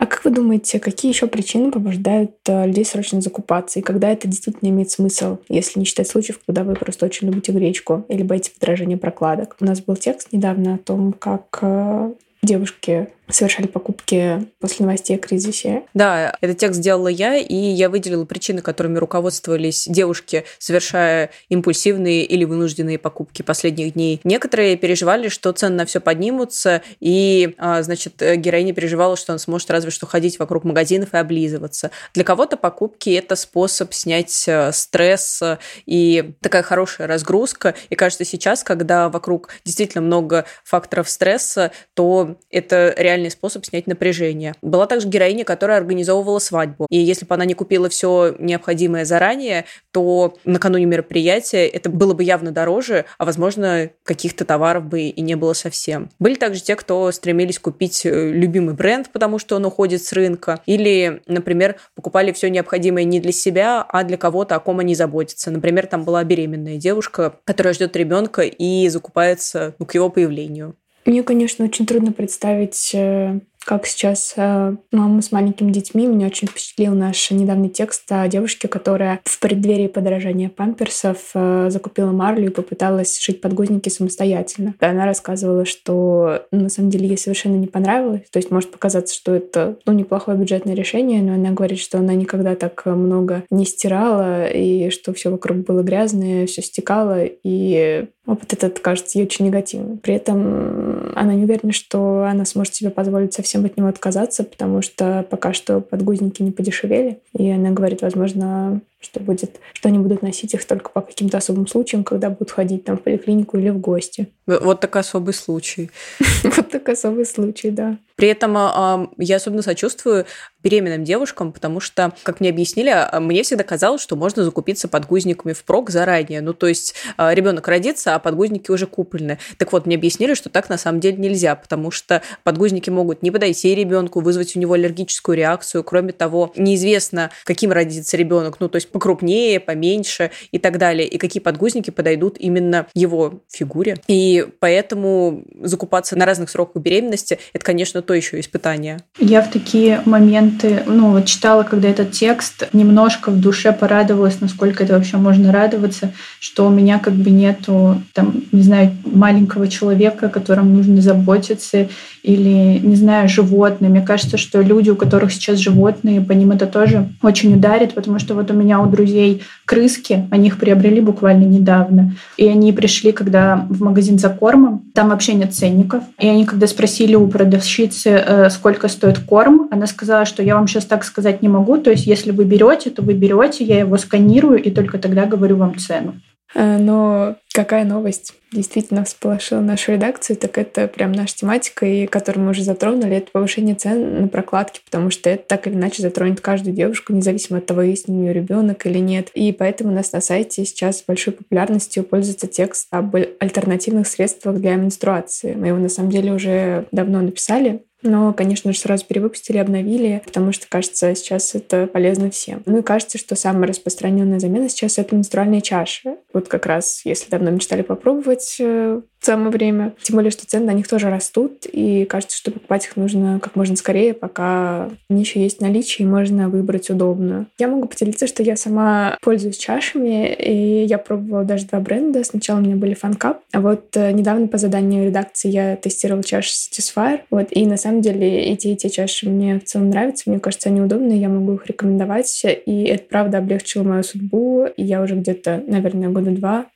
А 0.00 0.06
как 0.06 0.24
вы 0.24 0.30
думаете, 0.30 0.78
какие 0.78 1.12
еще 1.12 1.26
причины 1.26 1.72
побуждают 1.72 2.30
э, 2.46 2.66
людей 2.68 2.84
срочно 2.84 3.20
закупаться? 3.20 3.80
И 3.80 3.82
когда 3.82 4.12
это 4.12 4.28
действительно 4.28 4.68
имеет 4.68 4.92
смысл, 4.92 5.38
если 5.48 5.80
не 5.80 5.84
считать 5.84 6.06
случаев, 6.06 6.38
когда 6.46 6.62
вы 6.62 6.74
просто 6.74 7.04
очень 7.04 7.26
любите 7.26 7.50
гречку 7.50 8.04
или 8.08 8.22
боитесь 8.22 8.50
подражания 8.50 8.96
прокладок? 8.96 9.56
У 9.58 9.64
нас 9.64 9.80
был 9.80 9.96
текст 9.96 10.28
недавно 10.30 10.74
о 10.74 10.78
том, 10.78 11.12
как 11.12 11.58
э, 11.62 12.12
девушки 12.44 13.08
совершали 13.30 13.66
покупки 13.66 14.46
после 14.60 14.86
новостей 14.86 15.16
о 15.16 15.18
кризисе. 15.18 15.82
Да, 15.94 16.34
этот 16.40 16.58
текст 16.58 16.80
сделала 16.80 17.08
я, 17.08 17.36
и 17.36 17.54
я 17.54 17.88
выделила 17.88 18.24
причины, 18.24 18.62
которыми 18.62 18.98
руководствовались 18.98 19.86
девушки, 19.88 20.44
совершая 20.58 21.30
импульсивные 21.48 22.24
или 22.24 22.44
вынужденные 22.44 22.98
покупки 22.98 23.42
последних 23.42 23.94
дней. 23.94 24.20
Некоторые 24.24 24.76
переживали, 24.76 25.28
что 25.28 25.52
цены 25.52 25.76
на 25.76 25.86
все 25.86 26.00
поднимутся, 26.00 26.82
и, 27.00 27.54
а, 27.58 27.82
значит, 27.82 28.14
героиня 28.18 28.72
переживала, 28.72 29.16
что 29.16 29.32
он 29.32 29.38
сможет 29.38 29.70
разве 29.70 29.90
что 29.90 30.06
ходить 30.06 30.38
вокруг 30.38 30.64
магазинов 30.64 31.12
и 31.12 31.16
облизываться. 31.16 31.90
Для 32.14 32.24
кого-то 32.24 32.56
покупки– 32.56 33.10
это 33.10 33.36
способ 33.36 33.92
снять 33.92 34.44
э, 34.46 34.72
стресс 34.72 35.42
и 35.86 36.32
такая 36.40 36.62
хорошая 36.62 37.06
разгрузка. 37.06 37.74
И 37.90 37.94
кажется, 37.94 38.24
сейчас, 38.24 38.62
когда 38.62 39.08
вокруг 39.08 39.50
действительно 39.64 40.02
много 40.02 40.44
факторов 40.64 41.08
стресса, 41.08 41.72
то 41.94 42.36
это 42.50 42.94
реально 42.96 43.17
реальный 43.18 43.30
способ 43.30 43.64
снять 43.64 43.86
напряжение. 43.86 44.54
Была 44.62 44.86
также 44.86 45.08
героиня, 45.08 45.44
которая 45.44 45.78
организовывала 45.78 46.38
свадьбу. 46.38 46.86
И 46.90 46.98
если 46.98 47.26
бы 47.26 47.34
она 47.34 47.44
не 47.44 47.54
купила 47.54 47.88
все 47.88 48.34
необходимое 48.38 49.04
заранее, 49.04 49.64
то 49.92 50.36
накануне 50.44 50.86
мероприятия 50.86 51.66
это 51.66 51.90
было 51.90 52.14
бы 52.14 52.22
явно 52.24 52.52
дороже, 52.52 53.04
а, 53.18 53.24
возможно, 53.24 53.90
каких-то 54.04 54.44
товаров 54.44 54.84
бы 54.84 55.02
и 55.02 55.20
не 55.20 55.34
было 55.34 55.52
совсем. 55.52 56.10
Были 56.18 56.34
также 56.34 56.62
те, 56.62 56.76
кто 56.76 57.10
стремились 57.12 57.58
купить 57.58 58.06
э, 58.06 58.30
любимый 58.30 58.74
бренд, 58.74 59.10
потому 59.10 59.38
что 59.38 59.56
он 59.56 59.64
уходит 59.64 60.02
с 60.02 60.12
рынка. 60.12 60.60
Или, 60.66 61.22
например, 61.26 61.76
покупали 61.94 62.32
все 62.32 62.48
необходимое 62.50 63.04
не 63.04 63.20
для 63.20 63.32
себя, 63.32 63.84
а 63.88 64.04
для 64.04 64.16
кого-то, 64.16 64.54
о 64.54 64.60
ком 64.60 64.78
они 64.78 64.94
заботятся. 64.94 65.50
Например, 65.50 65.86
там 65.86 66.04
была 66.04 66.22
беременная 66.24 66.76
девушка, 66.76 67.34
которая 67.44 67.74
ждет 67.74 67.96
ребенка 67.96 68.42
и 68.42 68.88
закупается 68.88 69.74
ну, 69.78 69.86
к 69.86 69.94
его 69.94 70.08
появлению. 70.08 70.76
Мне, 71.08 71.22
конечно, 71.22 71.64
очень 71.64 71.86
трудно 71.86 72.12
представить 72.12 72.90
э, 72.92 73.40
как 73.68 73.84
сейчас 73.84 74.32
э, 74.36 74.76
мама 74.92 75.20
с 75.20 75.30
маленькими 75.30 75.70
детьми. 75.70 76.06
Меня 76.06 76.28
очень 76.28 76.48
впечатлил 76.48 76.94
наш 76.94 77.30
недавний 77.30 77.68
текст 77.68 78.10
о 78.10 78.26
девушке, 78.26 78.66
которая 78.66 79.20
в 79.24 79.38
преддверии 79.40 79.88
подорожания 79.88 80.48
памперсов 80.48 81.18
э, 81.34 81.68
закупила 81.68 82.10
марлю 82.10 82.46
и 82.46 82.50
попыталась 82.50 83.18
шить 83.18 83.42
подгузники 83.42 83.90
самостоятельно. 83.90 84.74
Она 84.80 85.04
рассказывала, 85.04 85.66
что 85.66 86.46
ну, 86.50 86.62
на 86.62 86.68
самом 86.70 86.88
деле 86.88 87.08
ей 87.08 87.18
совершенно 87.18 87.56
не 87.56 87.66
понравилось. 87.66 88.22
То 88.32 88.38
есть 88.38 88.50
может 88.50 88.70
показаться, 88.70 89.14
что 89.14 89.34
это 89.34 89.76
ну, 89.84 89.92
неплохое 89.92 90.38
бюджетное 90.38 90.74
решение, 90.74 91.20
но 91.20 91.34
она 91.34 91.50
говорит, 91.50 91.78
что 91.78 91.98
она 91.98 92.14
никогда 92.14 92.54
так 92.54 92.86
много 92.86 93.44
не 93.50 93.66
стирала, 93.66 94.46
и 94.46 94.88
что 94.88 95.12
все 95.12 95.30
вокруг 95.30 95.58
было 95.58 95.82
грязное, 95.82 96.46
все 96.46 96.62
стекало, 96.62 97.22
и 97.22 98.06
опыт 98.28 98.52
этот 98.52 98.78
кажется 98.78 99.18
ей 99.18 99.24
очень 99.24 99.46
негативным. 99.46 99.98
При 99.98 100.14
этом 100.14 101.12
она 101.16 101.34
не 101.34 101.44
уверена, 101.44 101.72
что 101.72 102.24
она 102.24 102.44
сможет 102.44 102.74
себе 102.74 102.90
позволить 102.90 103.32
совсем 103.32 103.57
совсем 103.58 103.64
от 103.64 103.76
него 103.76 103.88
отказаться, 103.88 104.44
потому 104.44 104.82
что 104.82 105.26
пока 105.28 105.52
что 105.52 105.80
подгузники 105.80 106.42
не 106.42 106.52
подешевели. 106.52 107.18
И 107.36 107.50
она 107.50 107.70
говорит, 107.70 108.02
возможно, 108.02 108.80
что 109.00 109.20
будет, 109.20 109.60
что 109.74 109.88
они 109.88 109.98
будут 109.98 110.22
носить 110.22 110.54
их 110.54 110.64
только 110.64 110.90
по 110.90 111.00
каким-то 111.00 111.38
особым 111.38 111.66
случаям, 111.68 112.02
когда 112.02 112.30
будут 112.30 112.50
ходить 112.50 112.84
там 112.84 112.96
в 112.96 113.02
поликлинику 113.02 113.56
или 113.56 113.70
в 113.70 113.78
гости. 113.78 114.28
Вот 114.46 114.80
такой 114.80 115.02
особый 115.02 115.34
случай. 115.34 115.90
Вот 116.44 116.70
такой 116.70 116.94
особый 116.94 117.26
случай, 117.26 117.70
да. 117.70 117.98
При 118.16 118.28
этом 118.28 118.56
а, 118.56 119.08
я 119.16 119.36
особенно 119.36 119.62
сочувствую 119.62 120.26
беременным 120.62 121.04
девушкам, 121.04 121.52
потому 121.52 121.78
что, 121.78 122.12
как 122.24 122.40
мне 122.40 122.50
объяснили, 122.50 122.88
а, 122.90 123.20
мне 123.20 123.42
всегда 123.44 123.62
казалось, 123.62 124.02
что 124.02 124.16
можно 124.16 124.42
закупиться 124.42 124.88
подгузниками 124.88 125.52
впрок 125.52 125.90
заранее. 125.90 126.40
Ну, 126.40 126.52
то 126.52 126.66
есть 126.66 126.94
а, 127.16 127.32
ребенок 127.32 127.68
родится, 127.68 128.14
а 128.14 128.18
подгузники 128.18 128.70
уже 128.70 128.86
куплены. 128.86 129.38
Так 129.56 129.72
вот, 129.72 129.86
мне 129.86 129.94
объяснили, 129.96 130.34
что 130.34 130.48
так 130.48 130.68
на 130.68 130.78
самом 130.78 131.00
деле 131.00 131.16
нельзя, 131.16 131.54
потому 131.54 131.90
что 131.90 132.22
подгузники 132.42 132.90
могут 132.90 133.22
не 133.22 133.30
подойти 133.30 133.74
ребенку, 133.74 134.20
вызвать 134.20 134.56
у 134.56 134.58
него 134.58 134.74
аллергическую 134.74 135.36
реакцию. 135.36 135.84
Кроме 135.84 136.12
того, 136.12 136.52
неизвестно, 136.56 137.30
каким 137.44 137.70
родится 137.70 138.16
ребенок. 138.16 138.58
Ну, 138.58 138.68
то 138.68 138.76
есть 138.76 138.87
покрупнее, 138.90 139.60
поменьше 139.60 140.30
и 140.52 140.58
так 140.58 140.78
далее. 140.78 141.06
И 141.06 141.18
какие 141.18 141.42
подгузники 141.42 141.90
подойдут 141.90 142.36
именно 142.38 142.86
его 142.94 143.40
фигуре. 143.48 143.96
И 144.06 144.46
поэтому 144.60 145.44
закупаться 145.62 146.16
на 146.16 146.26
разных 146.26 146.50
сроках 146.50 146.82
беременности– 146.82 147.38
это, 147.52 147.64
конечно, 147.64 148.02
то 148.02 148.14
еще 148.14 148.40
испытание. 148.40 148.98
Я 149.18 149.42
в 149.42 149.50
такие 149.50 150.02
моменты, 150.04 150.82
ну, 150.86 151.12
вот 151.12 151.26
читала, 151.26 151.62
когда 151.62 151.88
этот 151.88 152.12
текст, 152.12 152.68
немножко 152.72 153.30
в 153.30 153.40
душе 153.40 153.72
порадовалась, 153.72 154.40
насколько 154.40 154.84
это 154.84 154.94
вообще 154.94 155.16
можно 155.16 155.52
радоваться, 155.52 156.12
что 156.40 156.66
у 156.66 156.70
меня 156.70 156.98
как 156.98 157.14
бы 157.14 157.30
нету, 157.30 158.00
там, 158.14 158.42
не 158.52 158.62
знаю, 158.62 158.96
маленького 159.04 159.68
человека, 159.68 160.26
о 160.26 160.30
котором 160.30 160.74
нужно 160.74 161.00
заботиться, 161.00 161.88
или, 162.22 162.78
не 162.78 162.96
знаю, 162.96 163.28
животные. 163.28 163.90
Мне 163.90 164.02
кажется, 164.02 164.36
что 164.36 164.60
люди, 164.60 164.90
у 164.90 164.96
которых 164.96 165.32
сейчас 165.32 165.58
животные, 165.58 166.20
по 166.20 166.32
ним 166.32 166.52
это 166.52 166.66
тоже 166.66 167.08
очень 167.22 167.54
ударит, 167.54 167.94
потому 167.94 168.18
что 168.18 168.34
вот 168.34 168.50
у 168.50 168.54
меня 168.54 168.77
у 168.82 168.86
друзей 168.86 169.42
крыски, 169.64 170.26
они 170.30 170.48
их 170.48 170.58
приобрели 170.58 171.00
буквально 171.00 171.44
недавно, 171.44 172.14
и 172.36 172.46
они 172.48 172.72
пришли, 172.72 173.12
когда 173.12 173.66
в 173.68 173.82
магазин 173.82 174.18
за 174.18 174.30
кормом, 174.30 174.82
там 174.94 175.10
вообще 175.10 175.34
нет 175.34 175.54
ценников, 175.54 176.02
и 176.18 176.26
они, 176.26 176.46
когда 176.46 176.66
спросили 176.66 177.14
у 177.14 177.28
продавщицы, 177.28 178.10
э, 178.10 178.50
сколько 178.50 178.88
стоит 178.88 179.18
корм, 179.18 179.68
она 179.70 179.86
сказала, 179.86 180.24
что 180.24 180.42
я 180.42 180.54
вам 180.54 180.66
сейчас 180.66 180.84
так 180.84 181.04
сказать 181.04 181.42
не 181.42 181.48
могу, 181.48 181.78
то 181.78 181.90
есть 181.90 182.06
если 182.06 182.30
вы 182.30 182.44
берете, 182.44 182.90
то 182.90 183.02
вы 183.02 183.14
берете, 183.14 183.64
я 183.64 183.80
его 183.80 183.96
сканирую, 183.98 184.62
и 184.62 184.70
только 184.70 184.98
тогда 184.98 185.26
говорю 185.26 185.56
вам 185.56 185.78
цену. 185.78 186.14
Э, 186.54 186.78
но 186.78 187.36
какая 187.52 187.84
новость 187.84 188.34
действительно 188.52 189.04
всполошила 189.04 189.60
нашу 189.60 189.92
редакцию, 189.92 190.36
так 190.36 190.56
это 190.56 190.88
прям 190.88 191.12
наша 191.12 191.36
тематика, 191.36 191.84
и 191.84 192.06
которую 192.06 192.44
мы 192.44 192.50
уже 192.52 192.62
затронули, 192.62 193.16
это 193.16 193.30
повышение 193.30 193.74
цен 193.74 194.22
на 194.22 194.28
прокладки, 194.28 194.80
потому 194.84 195.10
что 195.10 195.28
это 195.28 195.44
так 195.46 195.66
или 195.66 195.74
иначе 195.74 196.02
затронет 196.02 196.40
каждую 196.40 196.74
девушку, 196.74 197.12
независимо 197.12 197.58
от 197.58 197.66
того, 197.66 197.82
есть 197.82 198.08
у 198.08 198.12
нее 198.12 198.32
ребенок 198.32 198.86
или 198.86 198.98
нет. 198.98 199.28
И 199.34 199.52
поэтому 199.52 199.90
у 199.90 199.94
нас 199.94 200.12
на 200.12 200.20
сайте 200.20 200.64
сейчас 200.64 201.04
большой 201.06 201.34
популярностью 201.34 202.04
пользуется 202.04 202.46
текст 202.46 202.86
об 202.90 203.14
альтернативных 203.14 204.06
средствах 204.06 204.56
для 204.56 204.76
менструации. 204.76 205.54
Мы 205.54 205.68
его 205.68 205.78
на 205.78 205.88
самом 205.88 206.10
деле 206.10 206.32
уже 206.32 206.86
давно 206.90 207.20
написали, 207.20 207.82
Но, 208.02 208.32
конечно 208.32 208.72
же, 208.72 208.78
сразу 208.78 209.04
перевыпустили, 209.04 209.58
обновили, 209.58 210.22
потому 210.24 210.52
что, 210.52 210.66
кажется, 210.68 211.14
сейчас 211.14 211.54
это 211.54 211.86
полезно 211.86 212.30
всем. 212.30 212.62
Ну 212.64 212.78
и 212.78 212.82
кажется, 212.82 213.18
что 213.18 213.34
самая 213.34 213.68
распространенная 213.68 214.38
замена 214.38 214.68
сейчас— 214.68 214.98
это 214.98 215.16
менструальные 215.16 215.62
чаши. 215.62 216.16
Вот 216.32 216.48
как 216.48 216.66
раз, 216.66 217.02
если 217.04 217.28
давно 217.28 217.50
мечтали 217.50 217.82
попробовать, 217.82 218.56
э, 218.60 219.00
самое 219.20 219.50
время. 219.50 219.94
Тем 220.02 220.16
более, 220.16 220.30
что 220.30 220.46
цены 220.46 220.66
на 220.66 220.72
них 220.72 220.88
тоже 220.88 221.10
растут, 221.10 221.66
и 221.70 222.04
кажется, 222.04 222.36
что 222.36 222.50
покупать 222.50 222.86
их 222.86 222.96
нужно 222.96 223.40
как 223.40 223.56
можно 223.56 223.76
скорее, 223.76 224.14
пока 224.14 224.90
они 225.10 225.20
еще 225.20 225.40
есть 225.42 225.58
в 225.58 225.62
наличии, 225.62 226.02
и 226.02 226.06
можно 226.06 226.48
выбрать 226.48 226.90
удобную. 226.90 227.46
Я 227.58 227.68
могу 227.68 227.88
поделиться, 227.88 228.26
что 228.26 228.42
я 228.42 228.56
сама 228.56 229.16
пользуюсь 229.22 229.58
чашами, 229.58 230.32
и 230.32 230.84
я 230.84 230.98
пробовала 230.98 231.44
даже 231.44 231.66
два 231.66 231.80
бренда. 231.80 232.24
Сначала 232.24 232.58
у 232.58 232.62
меня 232.62 232.76
были 232.76 232.96
FunCup, 233.00 233.36
а 233.52 233.60
вот 233.60 233.96
э, 233.96 234.12
недавно 234.12 234.46
по 234.46 234.58
заданию 234.58 235.06
редакции 235.06 235.50
я 235.50 235.76
тестировала 235.76 236.24
чаши 236.24 236.52
Satisfyer, 236.52 237.20
вот, 237.30 237.48
и 237.50 237.66
на 237.66 237.76
самом 237.76 238.00
деле 238.00 238.44
эти 238.44 238.68
эти 238.68 238.88
чаши 238.88 239.28
мне 239.28 239.58
в 239.58 239.64
целом 239.64 239.90
нравятся, 239.90 240.30
мне 240.30 240.40
кажется, 240.40 240.68
они 240.68 240.80
удобные, 240.80 241.20
я 241.20 241.28
могу 241.28 241.54
их 241.54 241.66
рекомендовать, 241.66 242.44
и 242.44 242.84
это 242.84 243.04
правда 243.04 243.38
облегчило 243.38 243.82
мою 243.82 244.02
судьбу, 244.02 244.66
и 244.76 244.84
я 244.84 245.02
уже 245.02 245.14
где-то, 245.14 245.62
наверное, 245.66 246.08
года 246.08 246.30
два 246.30 246.66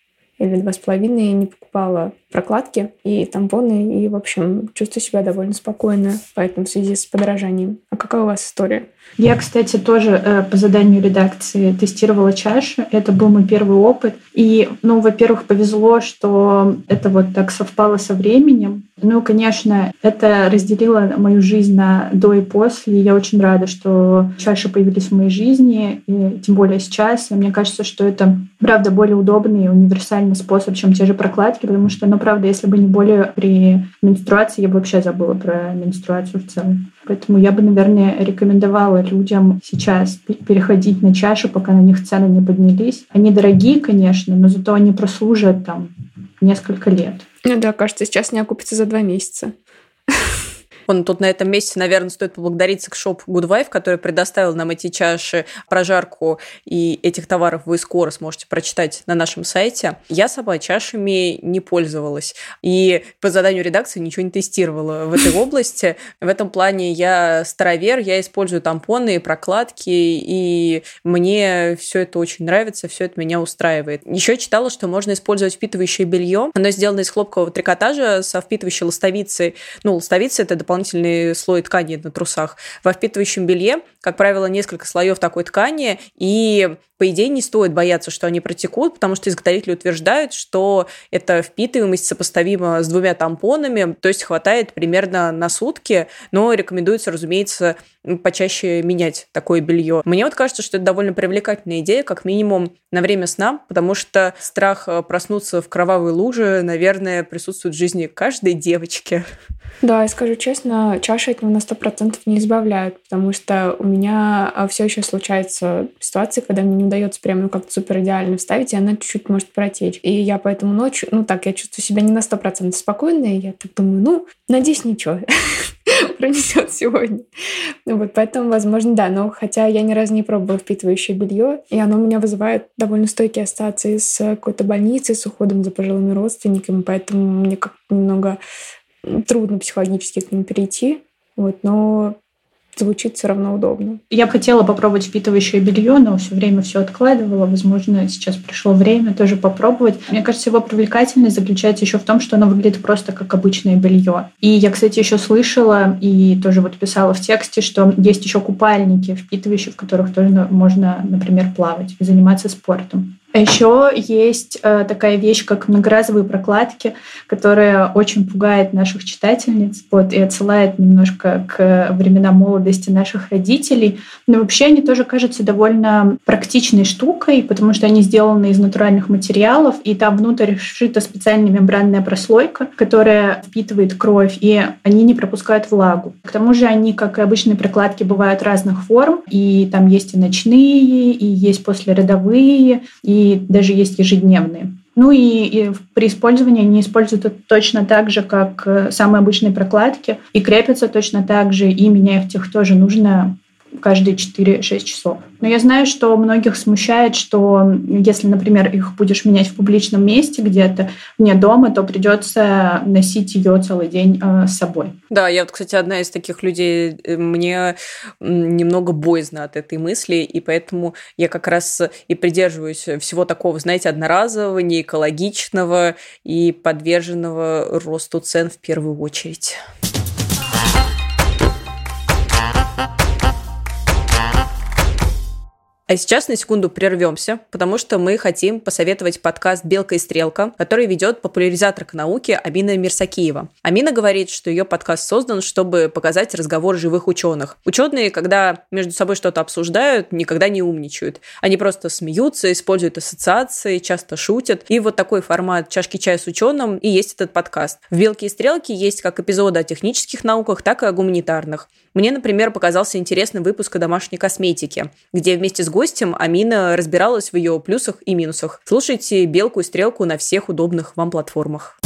или 0.43 0.61
два 0.61 0.73
с 0.73 0.79
половиной 0.79 1.33
не 1.33 1.47
покупала 1.47 2.13
прокладки 2.33 2.93
и 3.05 3.25
тампоны, 3.27 4.05
и, 4.05 4.09
в 4.09 4.17
общем, 4.17 4.71
чувствую 4.75 5.03
себя 5.03 5.23
довольно 5.23 5.53
спокойно, 5.53 6.15
поэтому 6.35 6.67
в 6.67 6.69
связи 6.69 6.97
с 6.97 7.07
подорожанием. 7.07 7.79
А 7.91 7.97
какая 7.97 8.23
у 8.23 8.27
вас 8.27 8.45
история? 8.45 8.89
Я, 9.19 9.37
кстати, 9.37 9.77
тоже 9.77 10.11
э, 10.11 10.43
по 10.43 10.57
заданию 10.57 11.03
редакции 11.03 11.73
тестировала 11.73 12.33
чаши. 12.33 12.87
Это 12.93 13.13
был 13.13 13.29
мой 13.29 13.45
первый 13.45 13.77
опыт. 13.77 14.15
И, 14.33 14.69
ну, 14.83 15.01
во-первых, 15.01 15.45
повезло, 15.45 16.01
что 16.01 16.77
это 16.89 17.11
вот 17.11 17.35
так 17.35 17.51
совпало 17.51 17.99
со 17.99 18.15
временем. 18.15 18.85
Ну, 19.03 19.21
конечно, 19.21 19.93
это 20.03 20.49
разделило 20.51 21.13
мою 21.19 21.43
жизнь 21.43 21.75
на 21.75 22.09
до 22.15 22.33
и 22.33 22.41
после. 22.41 23.01
Я 23.01 23.15
очень 23.15 23.41
рада, 23.41 23.67
что 23.67 24.31
чаши 24.39 24.71
появились 24.71 25.09
в 25.09 25.15
моей 25.15 25.31
жизни, 25.31 26.03
и 26.07 26.41
тем 26.41 26.55
более 26.55 26.81
сейчас. 26.81 27.31
И 27.31 27.35
мне 27.35 27.51
кажется, 27.51 27.85
что 27.85 28.07
это, 28.07 28.39
правда, 28.63 28.91
более 28.91 29.17
удобный 29.17 29.65
и 29.65 29.69
универсальный 29.69 30.37
способ, 30.37 30.75
чем 30.75 30.93
те 30.93 31.05
же 31.05 31.15
прокладки, 31.15 31.67
потому 31.67 31.89
что, 31.89 32.07
ну, 32.07 32.19
правда, 32.19 32.47
если 32.47 32.67
бы 32.67 32.79
не 32.79 32.87
боли 32.87 33.31
при 33.35 33.85
менструации, 34.01 34.63
я 34.63 34.69
бы 34.69 34.75
вообще 34.75 35.03
забыла 35.03 35.35
про 35.35 35.75
менструацию 35.75 36.41
в 36.41 36.47
целом. 36.47 36.93
Поэтому 37.05 37.39
я 37.39 37.51
бы, 37.51 37.61
наверное, 37.61 38.17
рекомендовала 38.21 39.03
людям 39.03 39.61
сейчас 39.65 40.21
переходить 40.47 41.03
на 41.03 41.13
чаши, 41.13 41.49
пока 41.49 41.73
на 41.73 41.81
них 41.81 42.03
цены 42.05 42.27
не 42.27 42.41
поднялись. 42.41 43.05
Они 43.11 43.31
дорогие, 43.33 43.81
конечно, 43.81 44.37
но 44.37 44.49
зато 44.49 44.73
они 44.75 44.93
прослужат 44.93 45.67
там 45.67 45.89
несколько 46.41 46.91
лет. 46.91 47.15
Ну 47.45 47.59
да, 47.59 47.73
кажется, 47.73 48.05
сейчас 48.05 48.31
не 48.31 48.39
окупится 48.39 48.77
за 48.77 48.87
два 48.87 49.03
месяца. 49.03 49.53
Тут 51.05 51.21
на 51.21 51.31
этом 51.31 51.51
месте, 51.51 51.79
наверное, 51.79 52.11
стоит 52.11 52.35
поблагодарить 52.35 52.83
секшоп 52.83 53.23
Goodwife, 53.27 53.69
который 53.69 53.99
предоставил 53.99 54.55
нам 54.55 54.71
эти 54.71 54.89
чаши, 54.89 55.47
прожарку 55.69 56.39
и 56.65 57.01
этих 57.03 57.27
товаров 57.27 57.63
вы 57.65 57.79
скоро 57.79 58.11
сможете 58.11 58.47
прочитать 58.47 59.03
на 59.07 59.15
нашем 59.15 59.45
сайте. 59.45 59.97
Я 60.09 60.29
сама 60.29 60.59
чашами 60.59 61.39
не 61.43 61.61
пользовалась. 61.61 62.35
И 62.61 63.05
по 63.21 63.31
заданию 63.31 63.65
редакции 63.65 64.01
ничего 64.01 64.23
не 64.23 64.31
тестировала 64.31 65.07
в 65.07 65.15
этой 65.15 65.33
области. 65.35 65.97
В 66.21 66.29
этом 66.29 66.51
плане 66.51 66.93
я 66.93 67.45
старовер, 67.45 67.99
я 67.99 68.21
использую 68.21 68.61
тампоны, 68.61 69.19
прокладки, 69.21 69.89
и 69.89 70.83
мне 71.05 71.77
все 71.81 72.01
это 72.01 72.19
очень 72.19 72.45
нравится, 72.45 72.89
все 72.89 73.05
это 73.05 73.19
меня 73.19 73.41
устраивает. 73.41 74.03
Еще 74.05 74.37
читала, 74.37 74.69
что 74.71 74.89
можно 74.89 75.13
использовать 75.13 75.55
впитывающее 75.55 76.07
белье. 76.07 76.51
Оно 76.55 76.71
сделано 76.71 77.01
из 77.01 77.11
хлопкового 77.11 77.51
трикотажа 77.51 78.23
со 78.23 78.41
впитывающей 78.41 78.85
ластовицей. 78.85 79.55
Ну, 79.85 79.95
ластовица– 79.95 80.43
это 80.45 80.57
дополнительно 80.57 80.82
дополнительный 80.83 81.35
слой 81.35 81.63
ткани 81.63 81.97
на 81.97 82.11
трусах. 82.11 82.57
Во 82.83 82.93
впитывающем 82.93 83.47
белье, 83.47 83.81
как 84.01 84.17
правило, 84.17 84.47
несколько 84.47 84.87
слоев 84.87 85.19
такой 85.19 85.45
ткани, 85.45 86.01
и 86.17 86.77
по 87.03 87.11
идее, 87.11 87.31
не 87.31 87.43
стоит 87.43 87.73
бояться, 87.73 88.13
что 88.13 88.29
они 88.29 88.39
протекут, 88.39 88.95
потому 88.95 89.17
что 89.17 89.29
изготовители 89.29 89.73
утверждают, 89.73 90.33
что 90.33 90.87
эта 91.11 91.43
впитываемость 91.43 92.07
сопоставима 92.07 92.81
с 92.81 92.87
двумя 92.87 93.15
тампонами, 93.15 93.97
то 94.01 94.07
есть 94.07 94.23
хватает 94.23 94.73
примерно 94.73 95.33
на 95.33 95.49
сутки, 95.49 96.07
но 96.31 96.53
рекомендуется, 96.53 97.11
разумеется, 97.11 97.75
почаще 98.23 98.83
менять 98.83 99.27
такое 99.33 99.61
белье. 99.61 100.03
Мне 100.05 100.25
вот 100.25 100.37
кажется, 100.37 100.63
что 100.63 100.77
это 100.77 100.87
довольно 100.87 101.13
привлекательная 101.13 101.81
идея, 101.81 102.05
как 102.05 102.25
минимум 102.25 102.77
на 102.93 103.01
время 103.01 103.27
сна, 103.27 103.65
потому 103.67 103.95
что 103.95 104.35
страх 104.39 104.85
э, 104.87 105.03
проснуться 105.03 105.61
в 105.61 105.69
кровавой 105.69 106.13
луже, 106.13 106.63
наверное, 106.63 107.25
присутствует 107.25 107.75
в 107.75 107.79
жизни 107.79 108.07
каждой 108.07 108.53
девочки. 108.53 109.25
Да, 109.81 110.05
и 110.05 110.09
скажу 110.09 110.37
честно, 110.37 110.62
чаши 111.01 111.31
от 111.31 111.43
него 111.43 111.53
на 111.53 111.61
сто 111.61 111.75
процентов 111.75 112.21
не 112.27 112.39
избавляют, 112.39 113.03
потому 113.03 113.33
что 113.33 113.77
у 113.79 113.85
меня 113.85 114.53
э, 114.55 114.69
все 114.69 114.85
еще 114.85 115.03
случаются 115.03 115.89
ситуации, 116.01 116.41
когда 116.41 116.63
мне 116.63 116.77
не 116.77 116.85
удается 116.85 117.21
прям 117.21 117.43
ну, 117.43 117.49
как-то 117.49 117.73
супер 117.73 118.01
идеально 118.01 118.37
вставить, 118.37 118.73
и 118.73 118.77
она 118.77 118.93
чуть-чуть 118.93 119.29
может 119.29 119.53
протечь. 119.53 120.01
И 120.03 120.13
я 120.13 120.39
поэтому 120.39 120.73
ночью, 120.73 121.09
ну 121.13 121.25
так, 121.25 121.47
я 121.47 121.53
чувствую 121.53 121.85
себя 121.85 122.03
не 122.03 122.13
на 122.13 122.23
сто 122.23 122.37
процентов 122.37 122.79
спокойно, 122.79 123.25
и 123.25 123.39
я 123.39 123.53
так 123.53 123.73
думаю, 123.75 124.03
ну, 124.03 124.27
надеюсь, 124.49 124.85
ничего 124.85 125.21
пронесет 126.19 126.73
сегодня. 126.73 127.21
Ну 127.87 127.97
вот, 127.97 128.15
поэтому, 128.15 128.51
возможно, 128.51 128.95
да. 128.95 129.09
Но 129.09 129.31
хотя 129.31 129.67
я 129.67 129.83
ни 129.83 129.93
разу 129.93 130.15
не 130.15 130.23
пробовала 130.23 130.59
впитывающее 130.59 131.17
белье, 131.17 131.63
и 131.71 131.79
оно 131.79 131.97
у 131.97 132.05
меня 132.05 132.21
вызывает 132.21 132.69
довольно 132.77 133.07
стойкие 133.07 133.45
ассоциации 133.45 133.99
с 133.99 134.19
какой-то 134.19 134.65
больницей, 134.65 135.15
с 135.15 135.27
уходом 135.27 135.65
за 135.65 135.71
пожилыми 135.71 136.13
родственниками, 136.13 136.83
поэтому 136.83 137.41
мне 137.41 137.57
как-то 137.57 137.79
немного 137.91 138.39
трудно 139.27 139.59
психологически 139.59 140.21
к 140.21 140.33
ним 140.33 140.45
перейти. 140.45 141.03
Вот, 141.37 141.59
но 141.63 142.17
звучит 142.77 143.17
все 143.17 143.29
равно 143.29 143.55
удобно. 143.55 143.99
Я 144.11 144.27
бы 144.27 144.33
хотела 144.33 144.63
попробовать 144.63 145.05
впитывающее 145.05 145.61
белье, 145.61 145.99
но 145.99 146.17
все 146.17 146.35
время 146.35 146.63
все 146.63 146.81
откладывала. 146.81 147.47
Возможно, 147.47 148.09
сейчас 148.09 148.37
пришло 148.37 148.73
время 148.73 149.15
тоже 149.15 149.37
попробовать. 149.37 149.97
Мне 150.11 150.23
кажется, 150.23 150.51
его 150.51 150.61
привлекательность 150.61 151.37
заключается 151.37 151.85
еще 151.85 151.99
в 151.99 152.03
том, 152.03 152.21
что 152.21 152.37
оно 152.37 152.47
выглядит 152.47 152.83
просто 152.83 153.13
как 153.13 153.33
обычное 153.35 153.77
белье. 153.77 154.31
И 154.41 154.49
я, 154.49 154.71
кстати, 154.71 154.99
еще 154.99 155.19
слышала 155.19 155.99
и 156.01 156.39
тоже 156.43 156.61
вот 156.61 156.77
писала 156.77 157.15
в 157.15 157.21
тексте, 157.21 157.61
что 157.61 157.93
есть 157.99 158.25
еще 158.25 158.41
купальники 158.41 159.15
впитывающие, 159.15 159.73
в 159.73 159.77
которых 159.77 160.15
тоже 160.15 160.49
можно, 160.51 161.05
например, 161.07 161.53
плавать 161.55 161.95
и 161.99 162.05
заниматься 162.05 162.49
спортом. 162.49 163.19
Еще 163.35 163.91
есть 163.95 164.59
э, 164.63 164.85
такая 164.87 165.17
вещь, 165.17 165.45
как 165.45 165.69
многоразовые 165.69 166.25
прокладки, 166.25 166.95
которая 167.27 167.87
очень 167.89 168.29
пугает 168.29 168.75
наших 168.75 169.05
читательниц 169.05 169.85
вот, 169.91 170.13
и 170.13 170.21
отсылает 170.21 170.79
немножко 170.79 171.47
к 171.49 171.89
временам 171.93 172.37
молодости 172.37 172.91
наших 172.91 173.31
родителей. 173.31 174.01
Но 174.27 174.41
вообще 174.41 174.67
они 174.67 174.83
тоже 174.83 175.05
кажутся 175.05 175.43
довольно 175.43 176.19
практичной 176.27 176.85
штукой, 176.85 177.43
потому 177.43 177.73
что 177.73 177.87
они 177.87 178.03
сделаны 178.03 178.51
из 178.51 178.59
натуральных 178.59 179.09
материалов, 179.09 179.77
и 179.85 179.95
там 179.95 180.19
внутрь 180.19 180.57
сшита 180.57 181.01
специальная 181.01 181.51
мембранная 181.51 182.03
прослойка, 182.03 182.69
которая 182.77 183.43
впитывает 183.47 183.95
кровь, 183.95 184.37
и 184.41 184.63
они 184.83 185.05
не 185.05 185.15
пропускают 185.15 185.71
влагу. 185.71 186.15
К 186.23 186.33
тому 186.33 186.53
же 186.53 186.67
они, 186.67 186.93
как 186.93 187.19
и 187.19 187.23
обычные 187.23 187.57
прокладки, 187.57 188.03
бывают 188.03 188.43
разных 188.43 188.85
форм, 188.85 189.23
и 189.31 189.69
там 189.73 189.87
есть 189.87 190.15
и 190.15 190.19
ночные, 190.19 191.13
и 191.13 191.27
есть 191.27 191.65
послеродовые, 191.65 192.83
и 193.03 193.22
даже 193.49 193.73
есть 193.73 193.99
ежедневные. 193.99 194.73
Ну 194.95 195.11
и, 195.11 195.47
и 195.47 195.71
при 195.95 196.07
использовании 196.07 196.63
они 196.63 196.81
используют 196.81 197.25
это 197.25 197.35
точно 197.49 197.85
так 197.85 198.11
же, 198.11 198.23
как 198.23 198.63
э, 198.67 198.91
самые 198.91 199.21
обычные 199.21 199.53
прокладки, 199.53 200.19
и 200.35 200.41
крепятся 200.41 200.87
точно 200.87 201.23
так 201.23 201.53
же, 201.53 201.71
и 201.71 201.89
менять 201.89 202.35
их 202.35 202.53
тоже 202.53 202.75
нужно 202.75 203.37
каждые 203.81 204.17
4-6 204.17 204.85
часов. 204.85 205.19
Но 205.41 205.49
я 205.49 205.59
знаю, 205.59 205.87
что 205.87 206.17
многих 206.17 206.57
смущает, 206.57 207.17
что 207.17 207.75
если, 207.89 208.27
например, 208.27 208.73
их 208.75 208.95
будешь 208.97 209.25
менять 209.25 209.49
в 209.49 209.57
публичном 209.57 210.05
месте 210.05 210.43
где-то 210.43 210.91
вне 211.19 211.35
дома, 211.35 211.71
то 211.71 211.83
придется 211.83 212.81
носить 212.87 213.35
ее 213.35 213.61
целый 213.61 213.89
день 213.89 214.21
э, 214.23 214.47
с 214.47 214.57
собой. 214.57 214.93
Да, 215.11 215.29
я 215.29 215.43
вот, 215.43 215.51
кстати, 215.51 215.75
одна 215.75 216.01
из 216.01 216.11
таких 216.11 216.43
людей. 216.43 216.97
Э, 217.05 217.17
мне 217.17 217.77
немного 218.21 218.93
боязно 218.93 219.45
от 219.45 219.57
этой 219.57 219.79
мысли, 219.79 220.17
и 220.17 220.41
поэтому 220.41 220.95
я 221.17 221.29
как 221.29 221.49
раз 221.49 221.83
и 222.09 222.15
придерживаюсь 222.15 222.89
всего 223.01 223.25
такого, 223.25 223.59
знаете, 223.59 223.89
одноразового, 223.89 224.61
неэкологичного 224.61 225.97
и 226.25 226.53
подверженного 226.53 227.81
росту 227.85 228.21
цен 228.21 228.51
в 228.51 228.59
первую 228.59 228.99
очередь. 229.01 229.57
А 235.89 235.97
сейчас 235.97 236.29
на 236.29 236.37
секунду 236.37 236.71
прервемся, 236.71 237.41
потому 237.51 237.77
что 237.77 237.99
мы 237.99 238.17
хотим 238.17 238.61
посоветовать 238.61 239.21
подкаст 239.21 239.65
«Белка 239.65 239.97
и 239.97 239.99
стрелка», 239.99 240.53
который 240.57 240.87
ведет 240.87 241.21
популяризаторка 241.21 241.97
науки 241.97 242.39
Амина 242.43 242.77
Мирсакиева. 242.77 243.49
Амина 243.63 243.91
говорит, 243.91 244.31
что 244.31 244.49
ее 244.49 244.65
подкаст 244.65 245.09
создан, 245.09 245.43
чтобы 245.43 245.91
показать 245.93 246.37
разговор 246.37 246.77
живых 246.77 247.09
ученых. 247.09 247.59
Ученые, 247.65 248.13
когда 248.13 248.63
между 248.71 248.93
собой 248.93 249.17
что-то 249.17 249.41
обсуждают, 249.41 250.13
никогда 250.13 250.49
не 250.49 250.63
умничают. 250.63 251.21
Они 251.41 251.57
просто 251.57 251.89
смеются, 251.89 252.53
используют 252.53 252.99
ассоциации, 252.99 253.79
часто 253.79 254.17
шутят. 254.17 254.65
И 254.69 254.79
вот 254.79 254.95
такой 254.95 255.21
формат 255.21 255.69
«Чашки 255.69 255.97
чая 255.97 256.17
с 256.17 256.29
ученым» 256.29 256.79
и 256.79 256.89
есть 256.89 257.15
этот 257.15 257.33
подкаст. 257.33 257.81
В 257.91 257.99
«Белке 257.99 258.27
и 258.27 258.29
стрелке» 258.29 258.73
есть 258.73 259.03
как 259.03 259.19
эпизоды 259.19 259.59
о 259.59 259.65
технических 259.65 260.23
науках, 260.23 260.63
так 260.63 260.85
и 260.85 260.87
о 260.87 260.93
гуманитарных. 260.93 261.69
Мне, 261.95 262.11
например, 262.11 262.53
показался 262.53 262.97
интересный 262.97 263.43
выпуск 263.43 263.77
о 263.77 263.79
домашней 263.79 264.17
косметике, 264.17 264.91
где 265.13 265.37
вместе 265.37 265.63
с 265.63 265.69
гостем 265.69 265.82
Амина 266.17 266.77
разбиралась 266.77 267.33
в 267.33 267.37
ее 267.37 267.59
плюсах 267.59 267.97
и 268.07 268.15
минусах. 268.15 268.61
Слушайте 268.65 269.25
«Белку 269.27 269.61
и 269.61 269.65
стрелку» 269.65 270.05
на 270.05 270.17
всех 270.17 270.49
удобных 270.49 270.97
вам 270.97 271.11
платформах. 271.11 271.77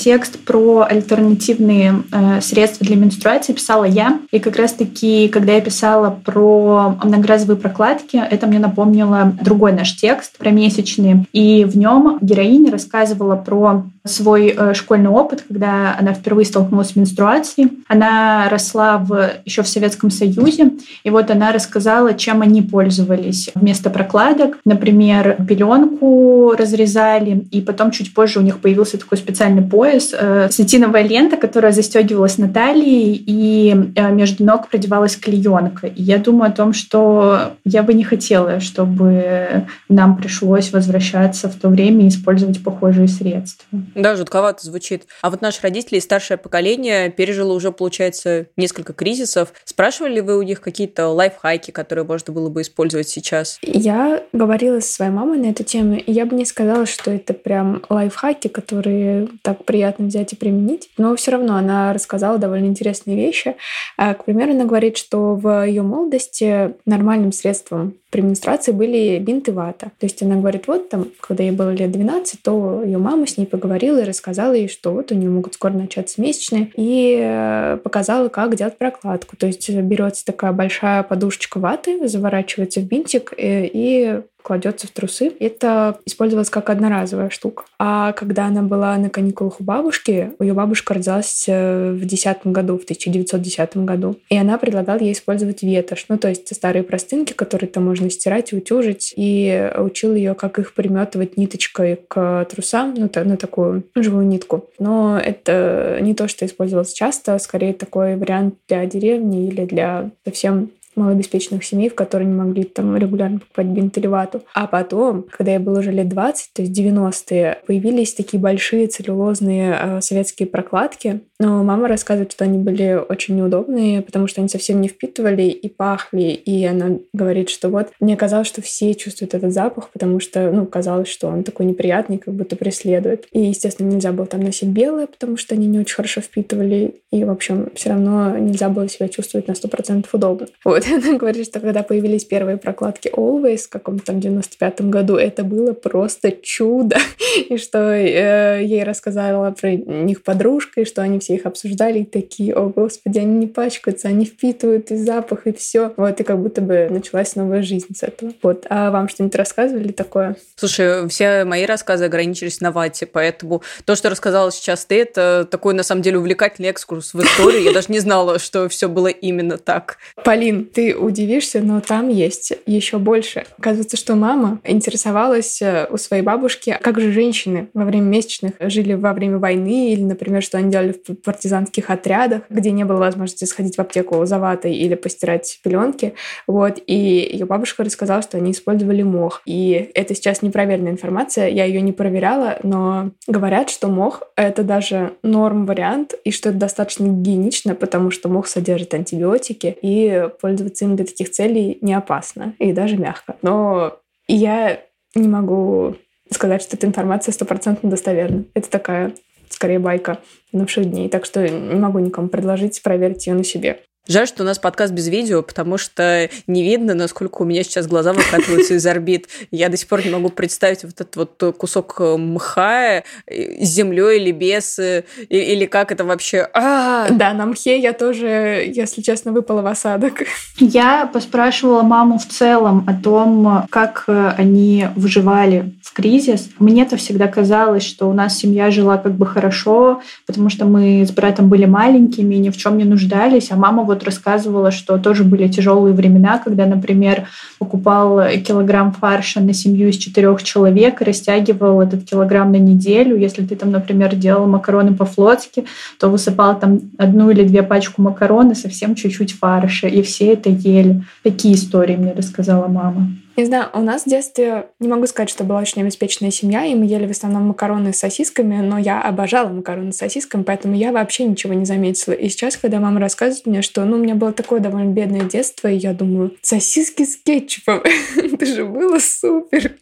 Текст 0.00 0.38
про 0.46 0.86
альтернативные 0.88 2.04
э, 2.10 2.40
средства 2.40 2.86
для 2.86 2.96
менструации 2.96 3.52
писала 3.52 3.84
я. 3.84 4.20
И 4.30 4.38
как 4.38 4.56
раз-таки, 4.56 5.28
когда 5.28 5.54
я 5.54 5.60
писала 5.60 6.10
про 6.10 6.96
многоразовые 7.02 7.58
прокладки, 7.58 8.16
это 8.16 8.46
мне 8.46 8.58
напомнило 8.58 9.34
другой 9.42 9.72
наш 9.72 9.96
текст 9.96 10.38
про 10.38 10.50
месячные. 10.50 11.26
И 11.32 11.64
в 11.64 11.76
нем 11.76 12.18
героиня 12.22 12.70
рассказывала 12.70 13.36
про 13.36 13.84
свой 14.04 14.54
э, 14.56 14.72
школьный 14.74 15.10
опыт, 15.10 15.44
когда 15.46 15.96
она 15.98 16.14
впервые 16.14 16.46
столкнулась 16.46 16.90
с 16.90 16.96
менструацией. 16.96 17.84
Она 17.86 18.48
росла 18.48 18.96
в, 18.96 19.32
еще 19.44 19.62
в 19.62 19.68
Советском 19.68 20.10
Союзе, 20.10 20.72
и 21.04 21.10
вот 21.10 21.30
она 21.30 21.52
рассказала, 21.52 22.14
чем 22.14 22.40
они 22.40 22.62
пользовались 22.62 23.50
вместо 23.54 23.90
прокладок. 23.90 24.58
Например, 24.64 25.36
пеленку 25.46 26.52
разрезали, 26.56 27.46
и 27.50 27.60
потом 27.60 27.90
чуть 27.90 28.14
позже 28.14 28.38
у 28.38 28.42
них 28.42 28.60
появился 28.60 28.96
такой 28.96 29.18
специальный 29.18 29.62
пояс, 29.62 30.14
э, 30.18 30.48
сатиновая 30.50 31.02
лента, 31.02 31.36
которая 31.36 31.72
застегивалась 31.72 32.38
на 32.38 32.48
талии, 32.48 33.14
и 33.14 33.92
э, 33.94 34.12
между 34.12 34.44
ног 34.44 34.68
продевалась 34.68 35.16
клеенка. 35.16 35.88
И 35.88 36.02
я 36.02 36.16
думаю 36.16 36.50
о 36.50 36.54
том, 36.54 36.72
что 36.72 37.52
я 37.66 37.82
бы 37.82 37.92
не 37.92 38.04
хотела, 38.04 38.60
чтобы 38.60 39.66
нам 39.90 40.16
пришлось 40.16 40.72
возвращаться 40.72 41.50
в 41.50 41.54
то 41.56 41.68
время 41.68 42.06
и 42.06 42.08
использовать 42.08 42.62
похожие 42.62 43.06
средства. 43.06 43.66
Да, 43.94 44.16
жутковато 44.16 44.64
звучит. 44.64 45.06
А 45.22 45.30
вот 45.30 45.40
наши 45.40 45.60
родители 45.62 45.98
и 45.98 46.00
старшее 46.00 46.38
поколение 46.38 47.10
пережило 47.10 47.52
уже, 47.52 47.72
получается, 47.72 48.46
несколько 48.56 48.92
кризисов. 48.92 49.52
Спрашивали 49.64 50.14
ли 50.14 50.20
вы 50.20 50.38
у 50.38 50.42
них 50.42 50.60
какие-то 50.60 51.08
лайфхаки, 51.08 51.70
которые 51.70 52.04
можно 52.04 52.32
было 52.32 52.48
бы 52.48 52.62
использовать 52.62 53.08
сейчас? 53.08 53.58
Я 53.62 54.22
говорила 54.32 54.80
со 54.80 54.92
своей 54.92 55.10
мамой 55.10 55.38
на 55.38 55.46
эту 55.46 55.64
тему, 55.64 55.96
и 55.96 56.12
я 56.12 56.26
бы 56.26 56.36
не 56.36 56.44
сказала, 56.44 56.86
что 56.86 57.10
это 57.10 57.34
прям 57.34 57.82
лайфхаки, 57.88 58.48
которые 58.48 59.28
так 59.42 59.64
приятно 59.64 60.06
взять 60.06 60.32
и 60.32 60.36
применить. 60.36 60.90
Но 60.96 61.16
все 61.16 61.32
равно 61.32 61.56
она 61.56 61.92
рассказала 61.92 62.38
довольно 62.38 62.66
интересные 62.66 63.16
вещи. 63.16 63.56
А, 63.96 64.14
к 64.14 64.24
примеру, 64.24 64.52
она 64.52 64.64
говорит, 64.64 64.96
что 64.96 65.34
в 65.34 65.66
ее 65.66 65.82
молодости 65.82 66.74
нормальным 66.84 67.32
средством 67.32 67.99
при 68.10 68.22
менструации 68.22 68.72
были 68.72 69.18
бинт 69.18 69.48
и 69.48 69.52
вата. 69.52 69.92
То 69.98 70.06
есть 70.06 70.22
она 70.22 70.36
говорит, 70.36 70.66
вот 70.66 70.88
там, 70.88 71.08
когда 71.20 71.44
ей 71.44 71.52
было 71.52 71.70
лет 71.70 71.92
12, 71.92 72.42
то 72.42 72.82
ее 72.82 72.98
мама 72.98 73.26
с 73.26 73.36
ней 73.38 73.46
поговорила 73.46 73.98
и 73.98 74.04
рассказала 74.04 74.52
ей, 74.52 74.68
что 74.68 74.92
вот 74.92 75.12
у 75.12 75.14
нее 75.14 75.30
могут 75.30 75.54
скоро 75.54 75.72
начаться 75.72 76.20
месячные, 76.20 76.70
и 76.76 77.18
э, 77.22 77.78
показала, 77.82 78.28
как 78.28 78.56
делать 78.56 78.78
прокладку. 78.78 79.36
То 79.36 79.46
есть 79.46 79.70
берется 79.70 80.24
такая 80.24 80.52
большая 80.52 81.02
подушечка 81.02 81.58
ваты, 81.58 82.08
заворачивается 82.08 82.80
в 82.80 82.84
бинтик 82.84 83.32
э, 83.36 83.66
и 83.72 84.22
кладется 84.42 84.86
в 84.86 84.90
трусы. 84.90 85.32
Это 85.40 85.98
использовалось 86.06 86.50
как 86.50 86.70
одноразовая 86.70 87.30
штука. 87.30 87.64
А 87.78 88.12
когда 88.12 88.46
она 88.46 88.62
была 88.62 88.96
на 88.96 89.10
каникулах 89.10 89.60
у 89.60 89.64
бабушки, 89.64 90.32
ее 90.38 90.54
бабушка 90.54 90.94
родилась 90.94 91.44
э, 91.48 91.92
в 91.92 92.04
10 92.04 92.46
году, 92.46 92.78
в 92.78 92.84
1910 92.84 93.76
году. 93.78 94.16
И 94.28 94.36
она 94.36 94.58
предлагала 94.58 94.98
ей 94.98 95.12
использовать 95.12 95.62
ветошь. 95.62 96.06
Ну, 96.08 96.18
то 96.18 96.28
есть 96.28 96.54
старые 96.54 96.82
простынки, 96.82 97.32
которые 97.32 97.68
там 97.68 97.84
можно 97.84 98.10
стирать 98.10 98.52
и 98.52 98.56
утюжить. 98.56 99.12
И 99.16 99.70
учил 99.76 100.14
ее, 100.14 100.34
как 100.34 100.58
их 100.58 100.74
приметывать 100.74 101.36
ниточкой 101.36 102.00
к 102.08 102.46
трусам, 102.50 102.94
ну, 102.94 103.10
на 103.14 103.36
такую 103.36 103.84
живую 103.94 104.26
нитку. 104.26 104.66
Но 104.78 105.18
это 105.18 105.98
не 106.00 106.14
то, 106.14 106.28
что 106.28 106.46
использовалось 106.46 106.92
часто, 106.92 107.38
скорее 107.38 107.72
такой 107.72 108.16
вариант 108.16 108.54
для 108.68 108.86
деревни 108.86 109.48
или 109.48 109.64
для 109.64 110.10
совсем 110.24 110.70
малообеспеченных 111.00 111.64
семей, 111.64 111.88
в 111.88 111.94
которые 111.94 112.28
не 112.28 112.34
могли 112.34 112.64
там 112.64 112.96
регулярно 112.96 113.40
покупать 113.40 113.66
бинт 113.66 113.96
или 113.98 114.06
вату. 114.06 114.42
А 114.54 114.66
потом, 114.66 115.26
когда 115.30 115.52
я 115.52 115.60
была 115.60 115.80
уже 115.80 115.90
лет 115.90 116.08
20, 116.08 116.52
то 116.52 116.62
есть 116.62 116.78
90-е, 116.78 117.58
появились 117.66 118.14
такие 118.14 118.40
большие 118.40 118.86
целлюлозные 118.86 119.78
э, 119.80 120.00
советские 120.00 120.46
прокладки. 120.48 121.20
Но 121.38 121.64
мама 121.64 121.88
рассказывает, 121.88 122.32
что 122.32 122.44
они 122.44 122.58
были 122.58 123.00
очень 123.08 123.36
неудобные, 123.36 124.02
потому 124.02 124.26
что 124.26 124.40
они 124.40 124.48
совсем 124.48 124.80
не 124.80 124.88
впитывали 124.88 125.44
и 125.44 125.68
пахли. 125.68 126.32
И 126.32 126.64
она 126.66 126.98
говорит, 127.14 127.48
что 127.48 127.70
вот 127.70 127.88
мне 127.98 128.16
казалось, 128.16 128.46
что 128.46 128.60
все 128.60 128.94
чувствуют 128.94 129.34
этот 129.34 129.52
запах, 129.52 129.88
потому 129.90 130.20
что, 130.20 130.50
ну, 130.50 130.66
казалось, 130.66 131.08
что 131.08 131.28
он 131.28 131.42
такой 131.42 131.66
неприятный, 131.66 132.18
как 132.18 132.34
будто 132.34 132.56
преследует. 132.56 133.26
И, 133.32 133.40
естественно, 133.40 133.88
нельзя 133.88 134.12
было 134.12 134.26
там 134.26 134.40
носить 134.40 134.68
белое, 134.68 135.06
потому 135.06 135.36
что 135.38 135.54
они 135.54 135.66
не 135.66 135.78
очень 135.78 135.94
хорошо 135.94 136.20
впитывали. 136.20 136.96
И, 137.10 137.24
в 137.24 137.30
общем, 137.30 137.70
все 137.74 137.90
равно 137.90 138.36
нельзя 138.36 138.68
было 138.68 138.88
себя 138.88 139.08
чувствовать 139.08 139.48
на 139.48 139.52
100% 139.52 140.06
удобно. 140.12 140.46
Вот. 140.64 140.84
Она 141.04 141.16
говорит, 141.16 141.46
что 141.46 141.60
когда 141.60 141.82
появились 141.82 142.24
первые 142.24 142.56
прокладки 142.56 143.08
Always 143.08 143.58
в 143.58 143.68
каком-то 143.68 144.06
там 144.06 144.18
95-м 144.18 144.90
году, 144.90 145.16
это 145.16 145.44
было 145.44 145.72
просто 145.72 146.32
чудо. 146.32 146.98
И 147.48 147.56
что 147.56 147.78
э, 147.78 148.64
ей 148.64 148.82
рассказала 148.82 149.50
про 149.52 149.72
них 149.72 150.22
подружка, 150.22 150.80
и 150.80 150.84
что 150.84 151.02
они 151.02 151.20
все 151.20 151.34
их 151.34 151.46
обсуждали, 151.46 152.00
и 152.00 152.04
такие, 152.04 152.54
о 152.54 152.68
господи, 152.68 153.18
они 153.18 153.38
не 153.38 153.46
пачкаются, 153.46 154.08
они 154.08 154.24
впитывают 154.24 154.90
и 154.90 154.96
запах, 154.96 155.46
и 155.46 155.52
все. 155.52 155.92
Вот, 155.96 156.20
и 156.20 156.24
как 156.24 156.38
будто 156.40 156.60
бы 156.60 156.88
началась 156.90 157.36
новая 157.36 157.62
жизнь 157.62 157.94
с 157.94 158.02
этого. 158.02 158.32
Вот. 158.42 158.66
А 158.68 158.90
вам 158.90 159.08
что-нибудь 159.08 159.36
рассказывали 159.36 159.92
такое? 159.92 160.36
Слушай, 160.56 161.08
все 161.08 161.44
мои 161.44 161.66
рассказы 161.66 162.04
ограничились 162.04 162.60
на 162.60 162.72
вате, 162.72 163.06
поэтому 163.06 163.62
то, 163.84 163.94
что 163.94 164.10
рассказала 164.10 164.50
сейчас 164.50 164.84
ты, 164.84 165.00
это 165.00 165.46
такой, 165.48 165.74
на 165.74 165.82
самом 165.82 166.02
деле, 166.02 166.18
увлекательный 166.18 166.68
экскурс 166.68 167.14
в 167.14 167.20
историю. 167.20 167.62
Я 167.62 167.72
даже 167.72 167.92
не 167.92 168.00
знала, 168.00 168.38
что 168.38 168.68
все 168.68 168.88
было 168.88 169.08
именно 169.08 169.56
так. 169.56 169.98
Полин, 170.24 170.69
ты 170.72 170.96
удивишься, 170.96 171.60
но 171.60 171.80
там 171.80 172.08
есть 172.08 172.52
еще 172.66 172.98
больше. 172.98 173.44
Оказывается, 173.58 173.96
что 173.96 174.14
мама 174.14 174.60
интересовалась 174.64 175.60
э, 175.60 175.86
у 175.90 175.96
своей 175.96 176.22
бабушки, 176.22 176.78
как 176.80 177.00
же 177.00 177.12
женщины 177.12 177.68
во 177.74 177.84
время 177.84 178.04
месячных 178.04 178.52
жили 178.60 178.94
во 178.94 179.12
время 179.12 179.38
войны, 179.38 179.92
или, 179.92 180.02
например, 180.02 180.42
что 180.42 180.58
они 180.58 180.70
делали 180.70 180.92
в 180.92 181.14
партизанских 181.14 181.90
отрядах, 181.90 182.42
где 182.48 182.70
не 182.70 182.84
было 182.84 182.98
возможности 182.98 183.44
сходить 183.44 183.76
в 183.76 183.80
аптеку 183.80 184.24
за 184.24 184.38
ватой 184.38 184.74
или 184.74 184.94
постирать 184.94 185.58
пеленки. 185.64 186.14
Вот. 186.46 186.80
И 186.86 186.94
ее 187.32 187.46
бабушка 187.46 187.84
рассказала, 187.84 188.22
что 188.22 188.36
они 188.36 188.52
использовали 188.52 189.02
мох. 189.02 189.42
И 189.46 189.90
это 189.94 190.14
сейчас 190.14 190.42
непроверенная 190.42 190.92
информация, 190.92 191.48
я 191.48 191.64
ее 191.64 191.80
не 191.80 191.92
проверяла, 191.92 192.58
но 192.62 193.10
говорят, 193.26 193.70
что 193.70 193.88
мох— 193.88 194.22
это 194.36 194.62
даже 194.62 195.14
норм 195.22 195.66
вариант, 195.66 196.14
и 196.24 196.30
что 196.30 196.50
это 196.50 196.58
достаточно 196.58 197.06
гигиенично, 197.06 197.74
потому 197.74 198.10
что 198.10 198.28
мох 198.28 198.46
содержит 198.46 198.94
антибиотики, 198.94 199.76
и 199.82 200.28
пользуется 200.40 200.59
пользоваться 200.60 200.84
им 200.84 200.96
для 200.96 201.04
таких 201.04 201.30
целей 201.30 201.78
не 201.80 201.94
опасно 201.94 202.54
и 202.58 202.72
даже 202.72 202.96
мягко. 202.96 203.36
Но 203.42 203.98
я 204.28 204.80
не 205.14 205.28
могу 205.28 205.96
сказать, 206.30 206.62
что 206.62 206.76
эта 206.76 206.86
информация 206.86 207.32
стопроцентно 207.32 207.88
достоверна. 207.90 208.44
Это 208.54 208.70
такая, 208.70 209.12
скорее, 209.48 209.78
байка 209.78 210.18
новших 210.52 210.90
дней. 210.90 211.08
Так 211.08 211.24
что 211.24 211.48
не 211.48 211.80
могу 211.80 211.98
никому 211.98 212.28
предложить 212.28 212.82
проверить 212.82 213.26
ее 213.26 213.34
на 213.34 213.44
себе. 213.44 213.80
Жаль, 214.10 214.26
что 214.26 214.42
у 214.42 214.46
нас 214.46 214.58
подкаст 214.58 214.92
без 214.92 215.06
видео, 215.06 215.40
потому 215.40 215.78
что 215.78 216.28
не 216.48 216.64
видно, 216.64 216.94
насколько 216.94 217.42
у 217.42 217.44
меня 217.44 217.62
сейчас 217.62 217.86
глаза 217.86 218.12
выкатываются 218.12 218.74
из 218.74 218.84
орбит. 218.84 219.28
Я 219.52 219.68
до 219.68 219.76
сих 219.76 219.86
пор 219.86 220.04
не 220.04 220.10
могу 220.10 220.30
представить 220.30 220.82
вот 220.82 221.00
этот 221.00 221.14
вот 221.14 221.56
кусок 221.56 222.00
мха 222.00 223.04
с 223.28 223.68
землей 223.68 224.20
или 224.20 224.32
без, 224.32 224.80
или 224.80 225.64
как 225.66 225.92
это 225.92 226.04
вообще. 226.04 226.48
А! 226.54 227.08
Да, 227.10 227.32
на 227.34 227.46
мхе 227.46 227.78
я 227.78 227.92
тоже, 227.92 228.68
если 228.74 229.00
честно, 229.00 229.30
выпала 229.30 229.62
в 229.62 229.66
осадок. 229.66 230.24
Я 230.58 231.06
поспрашивала 231.06 231.82
маму 231.82 232.18
в 232.18 232.26
целом 232.26 232.84
о 232.88 233.00
том, 233.00 233.68
как 233.70 234.06
они 234.08 234.88
выживали 234.96 235.72
в 235.84 235.92
кризис. 235.92 236.48
Мне-то 236.58 236.96
всегда 236.96 237.28
казалось, 237.28 237.84
что 237.84 238.10
у 238.10 238.12
нас 238.12 238.36
семья 238.36 238.72
жила 238.72 238.98
как 238.98 239.12
бы 239.12 239.24
хорошо, 239.24 240.02
потому 240.26 240.50
что 240.50 240.64
мы 240.64 241.06
с 241.06 241.12
братом 241.12 241.48
были 241.48 241.66
маленькими, 241.66 242.34
ни 242.34 242.50
в 242.50 242.56
чем 242.56 242.76
не 242.76 242.84
нуждались, 242.84 243.52
а 243.52 243.56
мама 243.56 243.84
вот 243.84 243.99
вот 244.00 244.04
рассказывала, 244.04 244.70
что 244.70 244.98
тоже 244.98 245.24
были 245.24 245.48
тяжелые 245.48 245.94
времена, 245.94 246.40
когда, 246.42 246.66
например, 246.66 247.28
покупал 247.58 248.20
килограмм 248.44 248.92
фарша 248.92 249.40
на 249.40 249.52
семью 249.52 249.88
из 249.88 249.96
четырех 249.96 250.42
человек 250.42 251.00
и 251.00 251.04
растягивал 251.04 251.80
этот 251.80 252.04
килограмм 252.04 252.52
на 252.52 252.56
неделю. 252.56 253.16
Если 253.16 253.44
ты 253.44 253.56
там, 253.56 253.70
например, 253.70 254.14
делал 254.14 254.46
макароны 254.46 254.94
по-флотски, 254.94 255.64
то 255.98 256.08
высыпал 256.08 256.58
там 256.58 256.80
одну 256.98 257.30
или 257.30 257.44
две 257.44 257.62
пачку 257.62 258.02
макарон 258.02 258.54
совсем 258.54 258.94
чуть-чуть 258.94 259.32
фарша, 259.32 259.86
и 259.86 260.02
все 260.02 260.32
это 260.32 260.50
ели. 260.50 261.02
Такие 261.22 261.54
истории 261.54 261.96
мне 261.96 262.12
рассказала 262.12 262.68
мама. 262.68 263.08
Не 263.36 263.44
знаю, 263.44 263.70
у 263.72 263.80
нас 263.80 264.02
в 264.02 264.08
детстве, 264.08 264.66
не 264.80 264.88
могу 264.88 265.06
сказать, 265.06 265.30
что 265.30 265.44
была 265.44 265.60
очень 265.60 265.82
обеспеченная 265.82 266.30
семья, 266.30 266.64
и 266.64 266.74
мы 266.74 266.84
ели 266.84 267.06
в 267.06 267.10
основном 267.10 267.44
макароны 267.44 267.92
с 267.92 267.98
сосисками, 267.98 268.56
но 268.56 268.78
я 268.78 269.00
обожала 269.00 269.48
макароны 269.48 269.92
с 269.92 269.98
сосисками, 269.98 270.42
поэтому 270.42 270.74
я 270.74 270.92
вообще 270.92 271.24
ничего 271.24 271.54
не 271.54 271.64
заметила. 271.64 272.12
И 272.12 272.28
сейчас, 272.28 272.56
когда 272.56 272.80
мама 272.80 273.00
рассказывает 273.00 273.46
мне, 273.46 273.62
что 273.62 273.84
ну, 273.84 273.96
у 273.96 274.00
меня 274.00 274.14
было 274.14 274.32
такое 274.32 274.60
довольно 274.60 274.90
бедное 274.90 275.22
детство, 275.22 275.68
и 275.68 275.76
я 275.76 275.94
думаю, 275.94 276.36
сосиски 276.42 277.04
с 277.04 277.16
кетчупом, 277.16 277.82
это 278.16 278.46
же 278.46 278.64
было 278.64 278.98
супер. 278.98 279.72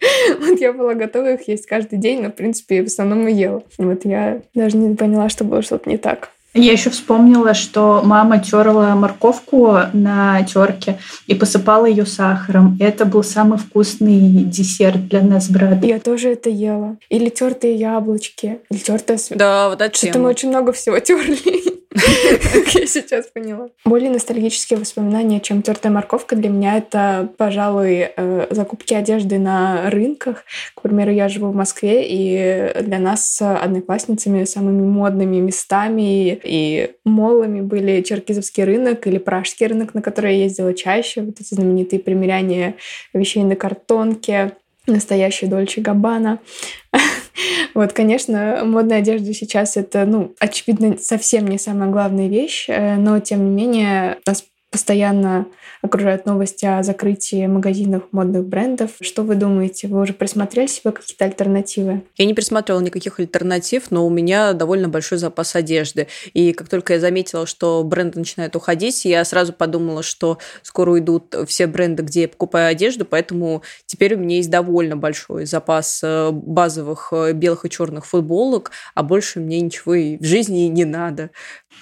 Вот 0.41 0.61
я 0.61 0.73
была 0.73 0.95
готова 0.95 1.35
их 1.35 1.49
есть 1.49 1.67
каждый 1.67 1.99
день, 1.99 2.23
но, 2.23 2.29
в 2.29 2.35
принципе, 2.35 2.83
в 2.83 2.87
основном 2.87 3.27
и 3.29 3.33
ела. 3.33 3.63
Вот 3.79 4.05
я 4.05 4.43
даже 4.55 4.77
не 4.77 4.95
поняла, 4.95 5.29
что 5.29 5.45
было 5.45 5.63
что-то 5.63 5.89
не 5.89 5.97
так. 5.97 6.31
Я 6.55 6.73
еще 6.73 6.91
вспомнила, 6.91 7.55
что 7.55 8.03
мама 8.05 8.39
терла 8.39 8.95
морковку 8.95 9.79
на 9.93 10.43
терке 10.45 10.99
и 11.27 11.35
посыпала 11.35 11.87
ее 11.87 12.07
сахаром. 12.07 12.77
И 12.81 12.85
это 12.85 13.05
был 13.05 13.23
самый 13.23 13.59
вкусный 13.59 14.45
десерт 14.45 15.09
для 15.09 15.21
нас 15.23 15.47
с 15.47 15.51
братом. 15.51 15.83
Я 15.83 16.01
тоже 16.01 16.31
это 16.31 16.51
ела. 16.51 16.97
Или 17.11 17.29
тертые 17.29 17.75
яблочки, 17.75 18.61
или 18.71 18.79
тертая 18.79 19.19
Да, 19.31 19.69
вот 19.69 19.81
это 19.81 19.97
Что-то 19.97 20.19
мы 20.19 20.31
очень 20.31 20.49
много 20.49 20.73
всего 20.73 20.99
терли. 20.99 21.79
Как 21.91 22.69
я 22.75 22.87
сейчас 22.87 23.27
поняла. 23.27 23.69
Более 23.85 24.11
ностальгические 24.11 24.79
воспоминания, 24.79 25.41
чем 25.41 25.63
тертая 25.63 25.93
морковка, 25.93 26.37
для 26.37 26.49
меня 26.49 26.77
это, 26.77 27.29
пожалуй, 27.37 28.11
э, 28.15 28.47
закупки 28.51 28.95
одежды 28.95 29.39
на 29.39 29.91
рынках. 29.91 30.45
К 30.75 30.83
примеру, 30.83 31.11
я 31.11 31.29
живу 31.29 31.51
в 31.51 31.55
Москве, 31.55 32.07
и 32.07 32.83
для 32.83 32.99
нас 32.99 33.27
с 33.27 33.55
одноклассницами 33.55 34.45
самыми 34.45 34.87
модными 34.87 35.37
местами 35.37 36.38
и 36.45 36.93
молами 37.05 37.61
были 37.61 38.03
Черкизовский 38.03 38.65
рынок 38.65 39.07
или 39.07 39.19
Пражский 39.19 39.67
рынок, 39.67 39.95
на 39.95 40.03
который 40.03 40.37
я 40.37 40.45
ездила 40.45 40.75
чаще. 40.75 41.23
Вот 41.23 41.41
эти 41.41 41.55
знаменитые 41.55 42.01
примеряния 42.01 42.75
вещей 43.13 43.43
на 43.45 43.57
картонке, 43.57 44.53
настоящий 44.87 45.47
Дольче 45.47 45.81
Габбана. 45.81 46.39
Вот, 47.75 47.93
конечно, 47.93 48.63
модная 48.65 48.99
одежда 48.99 49.33
сейчас 49.33 49.77
это, 49.77 50.05
ну, 50.05 50.35
очевидно, 50.41 50.99
совсем 50.99 51.47
не 51.47 51.57
самая 51.57 51.89
главная 51.89 52.27
вещь, 52.27 52.65
э, 52.69 52.97
но 52.97 53.21
тем 53.21 53.45
не 53.45 53.51
менее 53.51 54.19
нас 54.27 54.45
постоянно 54.71 55.47
окружают 55.81 56.27
новости 56.27 56.67
о 56.67 56.83
закрытии 56.83 57.47
магазинов 57.47 58.03
модных 58.13 58.45
брендов. 58.47 58.91
Что 59.01 59.23
вы 59.23 59.35
думаете? 59.35 59.89
Вы 59.89 60.01
уже 60.01 60.13
присмотрели 60.13 60.67
себе 60.67 60.93
какие-то 60.93 61.25
альтернативы? 61.25 62.03
Я 62.17 62.27
не 62.27 62.35
присмотрела 62.35 62.81
никаких 62.81 63.19
альтернатив, 63.19 63.91
но 63.91 64.07
у 64.07 64.11
меня 64.11 64.53
довольно 64.53 64.89
большой 64.89 65.19
запас 65.19 65.57
одежды. 65.57 66.09
И 66.35 66.53
как 66.53 66.69
только 66.69 66.95
я 66.95 67.01
заметила, 67.01 67.47
что 67.47 67.83
бренды 67.83 68.19
начинают 68.19 68.57
уходить, 68.57 69.05
я 69.05 69.25
сразу 69.25 69.53
подумала, 69.53 70.03
что 70.03 70.39
скоро 70.63 70.91
уйдут 70.91 71.35
все 71.47 71.67
бренды, 71.67 72.03
где 72.03 72.23
я 72.23 72.29
покупаю 72.29 72.69
одежду, 72.69 73.05
поэтому 73.05 73.63
теперь 73.87 74.17
у 74.17 74.19
меня 74.19 74.37
есть 74.37 74.51
довольно 74.51 74.97
большой 74.97 75.47
запас 75.47 76.01
э, 76.03 76.31
базовых 76.33 77.09
э, 77.13 77.33
белых 77.33 77.65
и 77.65 77.71
черных 77.71 78.05
футболок, 78.05 78.71
а 78.95 79.03
больше 79.03 79.41
мне 79.41 79.61
ничего 79.61 79.95
и 79.95 80.19
в 80.19 80.25
жизни 80.25 80.61
не 80.69 80.85
надо. 80.85 81.31